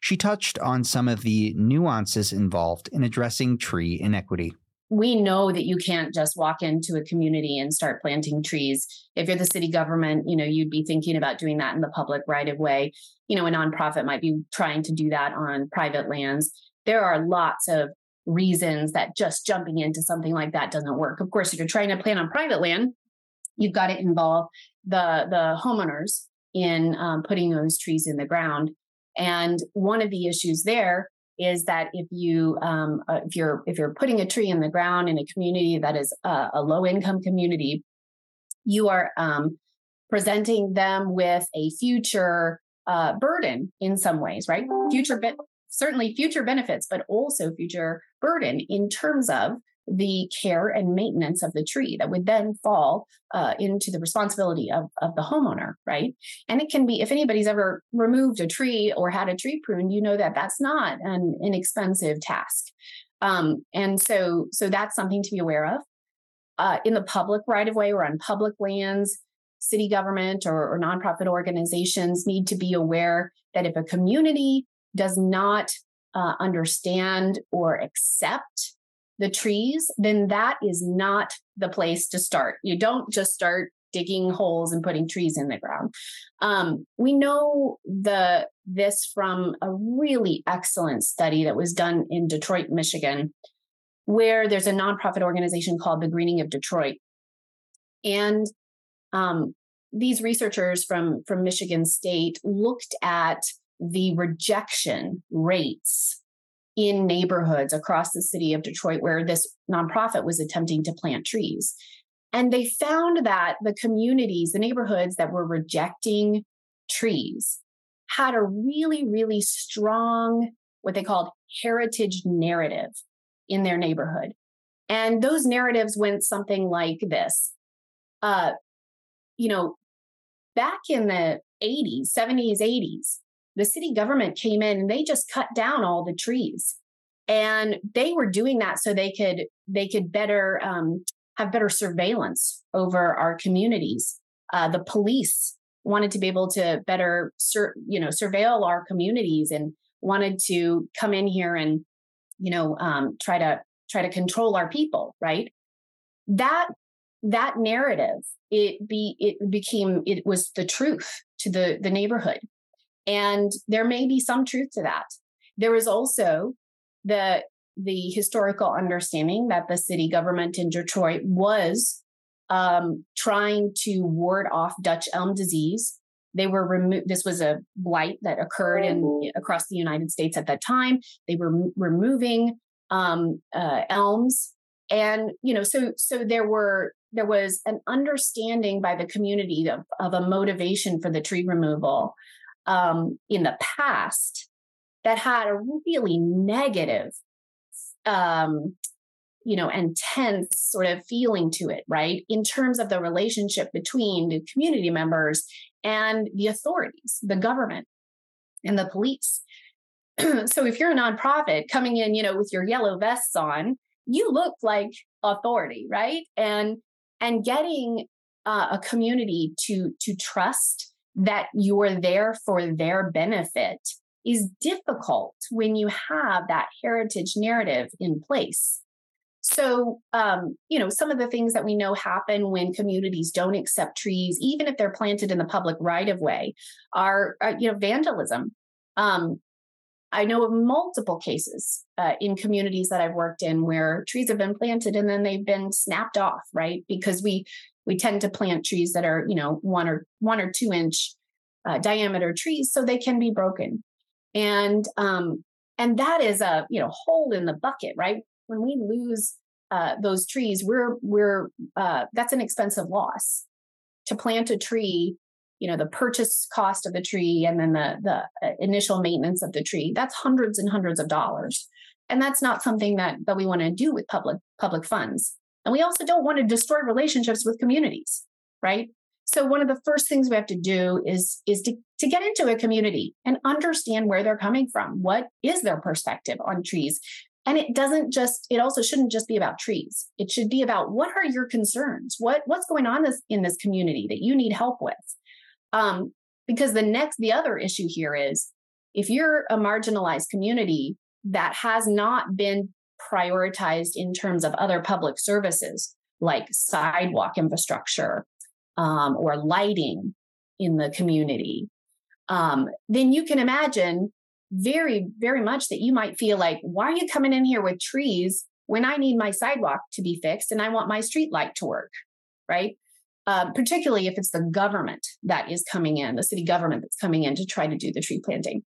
She 0.00 0.16
touched 0.16 0.58
on 0.58 0.84
some 0.84 1.08
of 1.08 1.22
the 1.22 1.54
nuances 1.56 2.32
involved 2.32 2.88
in 2.92 3.04
addressing 3.04 3.58
tree 3.58 4.00
inequity 4.00 4.54
we 4.88 5.20
know 5.20 5.50
that 5.50 5.66
you 5.66 5.76
can't 5.76 6.14
just 6.14 6.36
walk 6.36 6.62
into 6.62 6.96
a 6.96 7.02
community 7.02 7.58
and 7.58 7.74
start 7.74 8.00
planting 8.00 8.42
trees. 8.42 8.86
If 9.16 9.28
you're 9.28 9.36
the 9.36 9.46
city 9.46 9.68
government, 9.68 10.28
you 10.28 10.36
know, 10.36 10.44
you'd 10.44 10.70
be 10.70 10.84
thinking 10.84 11.16
about 11.16 11.38
doing 11.38 11.58
that 11.58 11.74
in 11.74 11.80
the 11.80 11.88
public 11.88 12.22
right 12.28 12.48
of 12.48 12.58
way. 12.58 12.92
You 13.26 13.36
know, 13.36 13.46
a 13.46 13.50
nonprofit 13.50 14.04
might 14.04 14.20
be 14.20 14.42
trying 14.52 14.82
to 14.84 14.92
do 14.92 15.10
that 15.10 15.32
on 15.32 15.68
private 15.70 16.08
lands. 16.08 16.52
There 16.84 17.02
are 17.02 17.26
lots 17.26 17.66
of 17.66 17.90
reasons 18.26 18.92
that 18.92 19.16
just 19.16 19.44
jumping 19.44 19.78
into 19.78 20.02
something 20.02 20.32
like 20.32 20.52
that 20.52 20.70
doesn't 20.70 20.98
work. 20.98 21.20
Of 21.20 21.30
course, 21.30 21.52
if 21.52 21.58
you're 21.58 21.68
trying 21.68 21.88
to 21.88 21.96
plant 21.96 22.20
on 22.20 22.30
private 22.30 22.60
land, 22.60 22.92
you've 23.56 23.72
got 23.72 23.88
to 23.88 23.98
involve 23.98 24.46
the 24.84 25.26
the 25.28 25.58
homeowners 25.60 26.26
in 26.54 26.94
um, 26.96 27.24
putting 27.24 27.50
those 27.50 27.76
trees 27.76 28.06
in 28.06 28.16
the 28.16 28.24
ground. 28.24 28.70
And 29.16 29.58
one 29.72 30.02
of 30.02 30.10
the 30.10 30.26
issues 30.26 30.62
there 30.64 31.08
is 31.38 31.64
that 31.64 31.88
if 31.92 32.06
you 32.10 32.58
um, 32.62 33.02
uh, 33.08 33.20
if 33.26 33.36
you're 33.36 33.62
if 33.66 33.78
you're 33.78 33.94
putting 33.94 34.20
a 34.20 34.26
tree 34.26 34.48
in 34.48 34.60
the 34.60 34.68
ground 34.68 35.08
in 35.08 35.18
a 35.18 35.24
community 35.26 35.78
that 35.78 35.96
is 35.96 36.14
a, 36.24 36.48
a 36.54 36.62
low 36.62 36.86
income 36.86 37.20
community, 37.20 37.82
you 38.64 38.88
are 38.88 39.10
um, 39.16 39.58
presenting 40.10 40.74
them 40.74 41.14
with 41.14 41.46
a 41.54 41.70
future 41.70 42.60
uh, 42.86 43.14
burden 43.18 43.72
in 43.80 43.96
some 43.96 44.20
ways, 44.20 44.46
right? 44.48 44.64
Future, 44.90 45.18
be- 45.18 45.32
certainly 45.68 46.14
future 46.14 46.44
benefits, 46.44 46.86
but 46.88 47.04
also 47.08 47.52
future 47.54 48.02
burden 48.20 48.60
in 48.68 48.88
terms 48.88 49.28
of 49.28 49.52
the 49.86 50.30
care 50.42 50.68
and 50.68 50.94
maintenance 50.94 51.42
of 51.42 51.52
the 51.52 51.64
tree 51.64 51.96
that 51.98 52.10
would 52.10 52.26
then 52.26 52.54
fall 52.62 53.06
uh, 53.32 53.54
into 53.58 53.90
the 53.90 54.00
responsibility 54.00 54.70
of, 54.72 54.84
of 55.00 55.14
the 55.14 55.22
homeowner, 55.22 55.74
right? 55.86 56.14
And 56.48 56.60
it 56.60 56.70
can 56.70 56.86
be, 56.86 57.00
if 57.00 57.12
anybody's 57.12 57.46
ever 57.46 57.82
removed 57.92 58.40
a 58.40 58.46
tree 58.46 58.92
or 58.96 59.10
had 59.10 59.28
a 59.28 59.36
tree 59.36 59.60
pruned, 59.62 59.92
you 59.92 60.02
know 60.02 60.16
that 60.16 60.34
that's 60.34 60.60
not 60.60 60.98
an 61.02 61.38
inexpensive 61.42 62.20
task. 62.20 62.66
Um, 63.22 63.64
and 63.72 64.00
so, 64.00 64.46
so 64.52 64.68
that's 64.68 64.94
something 64.94 65.22
to 65.22 65.30
be 65.30 65.38
aware 65.38 65.66
of. 65.66 65.80
Uh, 66.58 66.78
in 66.84 66.94
the 66.94 67.02
public 67.02 67.42
right 67.46 67.68
of 67.68 67.74
way 67.74 67.92
or 67.92 68.04
on 68.04 68.18
public 68.18 68.54
lands, 68.58 69.18
city 69.58 69.88
government 69.88 70.46
or, 70.46 70.74
or 70.74 70.78
nonprofit 70.78 71.26
organizations 71.26 72.26
need 72.26 72.46
to 72.46 72.56
be 72.56 72.72
aware 72.72 73.32
that 73.54 73.66
if 73.66 73.76
a 73.76 73.82
community 73.82 74.66
does 74.94 75.16
not 75.16 75.70
uh, 76.14 76.34
understand 76.40 77.40
or 77.50 77.76
accept 77.76 78.75
the 79.18 79.30
trees, 79.30 79.90
then 79.96 80.28
that 80.28 80.58
is 80.62 80.86
not 80.86 81.32
the 81.56 81.68
place 81.68 82.08
to 82.08 82.18
start. 82.18 82.56
You 82.62 82.78
don't 82.78 83.10
just 83.10 83.32
start 83.32 83.72
digging 83.92 84.30
holes 84.30 84.72
and 84.72 84.82
putting 84.82 85.08
trees 85.08 85.38
in 85.38 85.48
the 85.48 85.56
ground. 85.56 85.94
Um, 86.42 86.86
we 86.98 87.14
know 87.14 87.78
the 87.84 88.48
this 88.66 89.10
from 89.14 89.54
a 89.62 89.72
really 89.72 90.42
excellent 90.46 91.04
study 91.04 91.44
that 91.44 91.56
was 91.56 91.72
done 91.72 92.06
in 92.10 92.28
Detroit, 92.28 92.66
Michigan, 92.68 93.32
where 94.04 94.48
there's 94.48 94.66
a 94.66 94.72
nonprofit 94.72 95.22
organization 95.22 95.78
called 95.78 96.02
the 96.02 96.08
Greening 96.08 96.40
of 96.40 96.50
Detroit, 96.50 96.96
and 98.04 98.46
um, 99.12 99.54
these 99.92 100.20
researchers 100.20 100.84
from 100.84 101.22
from 101.26 101.42
Michigan 101.42 101.84
State 101.86 102.38
looked 102.44 102.94
at 103.02 103.38
the 103.80 104.14
rejection 104.14 105.22
rates 105.30 106.22
in 106.76 107.06
neighborhoods 107.06 107.72
across 107.72 108.12
the 108.12 108.22
city 108.22 108.52
of 108.52 108.62
Detroit 108.62 109.00
where 109.00 109.24
this 109.24 109.48
nonprofit 109.70 110.24
was 110.24 110.38
attempting 110.38 110.84
to 110.84 110.92
plant 110.92 111.26
trees. 111.26 111.74
And 112.32 112.52
they 112.52 112.66
found 112.66 113.24
that 113.24 113.56
the 113.62 113.72
communities, 113.72 114.52
the 114.52 114.58
neighborhoods 114.58 115.16
that 115.16 115.32
were 115.32 115.46
rejecting 115.46 116.44
trees, 116.90 117.60
had 118.08 118.34
a 118.34 118.42
really, 118.42 119.06
really 119.06 119.40
strong, 119.40 120.50
what 120.82 120.94
they 120.94 121.02
called 121.02 121.30
heritage 121.62 122.22
narrative 122.24 122.90
in 123.48 123.62
their 123.62 123.78
neighborhood. 123.78 124.32
And 124.88 125.22
those 125.22 125.46
narratives 125.46 125.96
went 125.96 126.22
something 126.24 126.68
like 126.68 126.98
this. 127.00 127.52
Uh, 128.22 128.52
you 129.36 129.48
know, 129.48 129.76
back 130.54 130.80
in 130.88 131.08
the 131.08 131.40
80s, 131.62 132.12
70s, 132.16 132.60
80s, 132.60 133.18
the 133.56 133.64
city 133.64 133.92
government 133.92 134.38
came 134.38 134.62
in 134.62 134.80
and 134.80 134.90
they 134.90 135.02
just 135.02 135.30
cut 135.32 135.48
down 135.54 135.82
all 135.82 136.04
the 136.04 136.14
trees. 136.14 136.76
And 137.26 137.78
they 137.94 138.12
were 138.12 138.30
doing 138.30 138.58
that 138.60 138.78
so 138.78 138.94
they 138.94 139.10
could 139.10 139.46
they 139.66 139.88
could 139.88 140.12
better 140.12 140.60
um, 140.62 141.04
have 141.38 141.50
better 141.50 141.68
surveillance 141.68 142.62
over 142.72 143.14
our 143.16 143.34
communities. 143.34 144.20
Uh, 144.52 144.68
the 144.68 144.84
police 144.84 145.56
wanted 145.82 146.10
to 146.12 146.18
be 146.18 146.28
able 146.28 146.48
to 146.50 146.80
better 146.86 147.32
sur- 147.38 147.74
you 147.88 147.98
know 147.98 148.08
surveil 148.08 148.64
our 148.64 148.84
communities 148.84 149.50
and 149.50 149.72
wanted 150.02 150.38
to 150.46 150.88
come 150.98 151.12
in 151.12 151.26
here 151.26 151.56
and 151.56 151.84
you 152.38 152.50
know 152.50 152.76
um, 152.78 153.16
try 153.20 153.38
to 153.38 153.60
try 153.90 154.02
to 154.02 154.10
control 154.10 154.54
our 154.54 154.68
people 154.68 155.16
right? 155.20 155.52
That 156.28 156.68
that 157.24 157.54
narrative 157.56 158.22
it 158.52 158.86
be 158.86 159.16
it 159.18 159.50
became 159.50 160.02
it 160.06 160.24
was 160.24 160.52
the 160.54 160.64
truth 160.64 161.10
to 161.40 161.50
the 161.50 161.78
the 161.80 161.90
neighborhood 161.90 162.38
and 163.06 163.52
there 163.68 163.84
may 163.84 164.06
be 164.06 164.20
some 164.20 164.44
truth 164.44 164.70
to 164.72 164.82
that. 164.82 165.04
There 165.56 165.74
is 165.74 165.86
also 165.86 166.54
the 167.04 167.44
the 167.76 168.10
historical 168.10 168.72
understanding 168.72 169.48
that 169.48 169.68
the 169.68 169.76
city 169.76 170.08
government 170.08 170.56
in 170.58 170.70
Detroit 170.70 171.20
was 171.24 172.02
um, 172.48 173.04
trying 173.16 173.72
to 173.82 174.00
ward 174.00 174.46
off 174.50 174.74
Dutch 174.80 175.08
elm 175.12 175.34
disease. 175.34 175.98
They 176.34 176.46
were 176.46 176.66
removed. 176.66 177.08
This 177.08 177.24
was 177.24 177.40
a 177.40 177.58
blight 177.76 178.18
that 178.22 178.38
occurred 178.40 178.84
in 178.84 179.30
across 179.36 179.68
the 179.68 179.76
United 179.76 180.10
States 180.10 180.36
at 180.36 180.46
that 180.46 180.62
time. 180.66 181.00
They 181.28 181.36
were 181.36 181.48
m- 181.48 181.72
removing 181.76 182.58
um, 182.90 183.42
uh, 183.54 183.82
elms, 183.90 184.52
and 184.90 185.32
you 185.42 185.54
know, 185.54 185.62
so 185.62 185.92
so 185.96 186.24
there 186.24 186.46
were 186.46 186.92
there 187.12 187.26
was 187.26 187.60
an 187.66 187.80
understanding 187.86 188.80
by 188.80 188.94
the 188.94 189.06
community 189.06 189.68
of, 189.68 189.80
of 189.98 190.12
a 190.12 190.26
motivation 190.26 191.00
for 191.00 191.10
the 191.10 191.20
tree 191.20 191.44
removal 191.46 192.14
um, 192.66 193.18
in 193.28 193.42
the 193.42 193.56
past 193.60 194.48
that 195.04 195.18
had 195.18 195.46
a 195.46 195.58
really 195.86 196.18
negative, 196.18 197.12
um, 198.04 198.74
you 199.44 199.56
know, 199.56 199.68
intense 199.68 200.48
sort 200.58 200.86
of 200.86 201.04
feeling 201.06 201.50
to 201.52 201.68
it, 201.68 201.84
right? 201.88 202.24
In 202.28 202.42
terms 202.42 202.78
of 202.78 202.88
the 202.88 203.00
relationship 203.00 203.72
between 203.72 204.28
the 204.28 204.44
community 204.52 204.90
members 204.90 205.44
and 205.84 206.28
the 206.34 206.48
authorities, 206.48 207.18
the 207.22 207.36
government 207.36 207.86
and 208.64 208.76
the 208.78 208.88
police. 208.90 209.42
so 210.46 210.66
if 210.66 210.80
you're 210.80 210.90
a 210.90 210.96
nonprofit 210.96 211.68
coming 211.70 211.96
in, 211.96 212.14
you 212.14 212.22
know, 212.22 212.36
with 212.36 212.50
your 212.52 212.64
yellow 212.64 212.98
vests 212.98 213.36
on, 213.36 213.76
you 214.06 214.30
look 214.32 214.54
like 214.62 214.90
authority, 215.22 215.86
right? 215.90 216.24
And 216.36 216.78
and 217.20 217.44
getting 217.44 218.06
uh, 218.44 218.68
a 218.72 218.78
community 218.78 219.54
to 219.66 219.92
to 220.00 220.16
trust 220.16 220.92
that 221.16 221.46
you're 221.54 222.00
there 222.00 222.34
for 222.44 222.74
their 222.74 223.10
benefit 223.10 223.80
is 224.24 224.48
difficult 224.60 225.34
when 225.50 225.76
you 225.76 225.88
have 225.88 226.48
that 226.48 226.68
heritage 226.82 227.34
narrative 227.36 227.88
in 228.00 228.20
place. 228.20 228.80
So, 229.40 230.00
um, 230.12 230.56
you 230.68 230.78
know, 230.78 230.88
some 230.88 231.12
of 231.12 231.18
the 231.18 231.28
things 231.28 231.52
that 231.52 231.64
we 231.64 231.76
know 231.76 231.94
happen 231.94 232.50
when 232.50 232.72
communities 232.72 233.30
don't 233.30 233.54
accept 233.54 233.96
trees, 233.96 234.36
even 234.40 234.66
if 234.66 234.76
they're 234.76 234.90
planted 234.90 235.30
in 235.30 235.38
the 235.38 235.44
public 235.44 235.76
right 235.78 236.08
of 236.08 236.20
way, 236.20 236.54
are, 236.92 237.36
are 237.40 237.56
you 237.56 237.70
know 237.70 237.78
vandalism. 237.78 238.54
Um, 238.96 239.40
I 240.10 240.24
know 240.24 240.44
of 240.44 240.52
multiple 240.52 241.18
cases 241.18 241.84
uh, 241.98 242.14
in 242.20 242.36
communities 242.36 242.88
that 242.88 243.00
I've 243.00 243.14
worked 243.14 243.42
in 243.42 243.64
where 243.64 244.04
trees 244.08 244.28
have 244.28 244.38
been 244.38 244.54
planted 244.54 244.96
and 244.96 245.08
then 245.08 245.22
they've 245.22 245.44
been 245.44 245.72
snapped 245.72 246.16
off, 246.16 246.42
right? 246.52 246.84
Because 246.88 247.22
we 247.22 247.44
we 247.86 247.96
tend 247.96 248.20
to 248.20 248.28
plant 248.28 248.66
trees 248.66 248.92
that 248.92 249.04
are, 249.04 249.24
you 249.28 249.34
know, 249.34 249.58
one 249.62 249.88
or 249.88 250.06
one 250.18 250.40
or 250.40 250.50
two 250.50 250.72
inch 250.72 251.14
uh, 251.66 251.78
diameter 251.78 252.34
trees 252.36 252.70
so 252.72 252.84
they 252.84 252.98
can 252.98 253.18
be 253.18 253.30
broken. 253.30 253.82
And 254.34 254.84
um, 254.96 255.44
and 255.78 255.98
that 255.98 256.20
is 256.20 256.40
a 256.40 256.66
you 256.70 256.80
know 256.80 256.90
hole 256.90 257.32
in 257.32 257.46
the 257.46 257.52
bucket, 257.54 257.94
right? 257.96 258.22
When 258.46 258.62
we 258.62 258.76
lose 258.78 259.34
uh, 259.70 259.94
those 260.02 260.26
trees, 260.26 260.62
we're 260.64 260.96
we're 261.02 261.48
uh, 261.76 262.06
that's 262.12 262.32
an 262.32 262.40
expensive 262.40 262.88
loss. 262.88 263.44
To 264.06 264.14
plant 264.14 264.50
a 264.50 264.56
tree, 264.56 265.16
you 265.58 265.68
know, 265.68 265.76
the 265.76 265.86
purchase 265.86 266.46
cost 266.52 266.86
of 266.86 266.92
the 266.92 267.02
tree 267.02 267.44
and 267.48 267.58
then 267.58 267.72
the 267.72 267.96
the 268.02 268.46
uh, 268.46 268.52
initial 268.58 269.00
maintenance 269.00 269.42
of 269.42 269.52
the 269.52 269.62
tree, 269.62 269.92
that's 269.94 270.14
hundreds 270.14 270.58
and 270.58 270.70
hundreds 270.70 271.00
of 271.00 271.08
dollars. 271.08 271.68
And 272.08 272.22
that's 272.22 272.40
not 272.40 272.62
something 272.62 272.96
that 272.96 273.16
that 273.26 273.36
we 273.36 273.46
want 273.46 273.62
to 273.62 273.70
do 273.70 273.92
with 273.92 274.06
public 274.06 274.38
public 274.60 274.84
funds. 274.84 275.36
And 275.66 275.72
we 275.72 275.82
also 275.82 276.06
don't 276.06 276.24
want 276.24 276.38
to 276.38 276.44
destroy 276.44 276.78
relationships 276.78 277.44
with 277.44 277.58
communities, 277.58 278.24
right? 278.62 278.88
So 279.26 279.44
one 279.44 279.60
of 279.60 279.66
the 279.66 279.80
first 279.84 280.08
things 280.08 280.30
we 280.30 280.36
have 280.36 280.46
to 280.46 280.56
do 280.56 281.02
is 281.04 281.42
is 281.44 281.60
to, 281.62 281.74
to 281.98 282.06
get 282.06 282.22
into 282.22 282.48
a 282.48 282.56
community 282.56 283.16
and 283.24 283.38
understand 283.44 284.06
where 284.06 284.22
they're 284.22 284.38
coming 284.38 284.68
from. 284.72 285.02
What 285.02 285.26
is 285.42 285.62
their 285.62 285.80
perspective 285.80 286.38
on 286.46 286.62
trees? 286.62 287.00
And 287.44 287.58
it 287.58 287.74
doesn't 287.74 288.12
just 288.12 288.46
it 288.48 288.60
also 288.60 288.80
shouldn't 288.80 289.10
just 289.10 289.26
be 289.26 289.36
about 289.36 289.58
trees. 289.58 290.06
It 290.18 290.30
should 290.30 290.48
be 290.48 290.62
about 290.62 290.92
what 290.92 291.10
are 291.16 291.24
your 291.24 291.46
concerns? 291.46 292.14
What 292.20 292.42
what's 292.46 292.66
going 292.66 292.86
on 292.86 293.02
this, 293.02 293.20
in 293.28 293.42
this 293.42 293.56
community 293.56 294.06
that 294.08 294.22
you 294.22 294.36
need 294.36 294.52
help 294.52 294.78
with? 294.80 294.94
Um, 295.72 296.12
because 296.46 296.74
the 296.74 296.82
next 296.82 297.16
the 297.18 297.32
other 297.32 297.58
issue 297.58 297.88
here 297.88 298.14
is 298.14 298.52
if 298.94 299.10
you're 299.10 299.46
a 299.50 299.56
marginalized 299.56 300.28
community 300.30 300.96
that 301.24 301.54
has 301.54 301.88
not 301.88 302.36
been 302.36 302.72
prioritized 303.12 303.92
in 303.94 304.12
terms 304.12 304.44
of 304.44 304.54
other 304.54 304.80
public 304.80 305.18
services 305.18 305.94
like 306.20 306.46
sidewalk 306.50 307.36
infrastructure 307.36 308.24
um, 308.76 309.16
or 309.16 309.36
lighting 309.36 310.14
in 310.58 310.76
the 310.76 310.90
community, 310.90 311.68
um, 312.28 312.68
then 312.88 313.12
you 313.12 313.24
can 313.24 313.38
imagine 313.38 314.12
very, 314.52 315.08
very 315.18 315.42
much 315.42 315.68
that 315.68 315.80
you 315.80 315.92
might 315.92 316.18
feel 316.18 316.38
like, 316.38 316.58
why 316.62 316.86
are 316.86 316.96
you 316.96 317.06
coming 317.12 317.32
in 317.32 317.44
here 317.44 317.62
with 317.62 317.80
trees 317.80 318.44
when 318.66 318.84
I 318.84 318.96
need 318.96 319.16
my 319.16 319.30
sidewalk 319.30 319.80
to 319.92 320.02
be 320.02 320.18
fixed 320.22 320.50
and 320.50 320.62
I 320.62 320.68
want 320.68 320.88
my 320.88 321.00
street 321.00 321.32
light 321.32 321.54
to 321.56 321.66
work, 321.66 321.92
right? 322.48 322.76
Uh, 323.26 323.50
particularly 323.52 324.06
if 324.06 324.14
it's 324.16 324.30
the 324.30 324.48
government 324.52 325.04
that 325.24 325.50
is 325.50 325.64
coming 325.70 325.96
in, 325.98 326.14
the 326.14 326.22
city 326.22 326.44
government 326.44 326.82
that's 326.82 326.96
coming 326.96 327.24
in 327.24 327.34
to 327.34 327.44
try 327.44 327.66
to 327.66 327.76
do 327.76 327.92
the 327.92 328.00
tree 328.00 328.20
planting. 328.24 328.62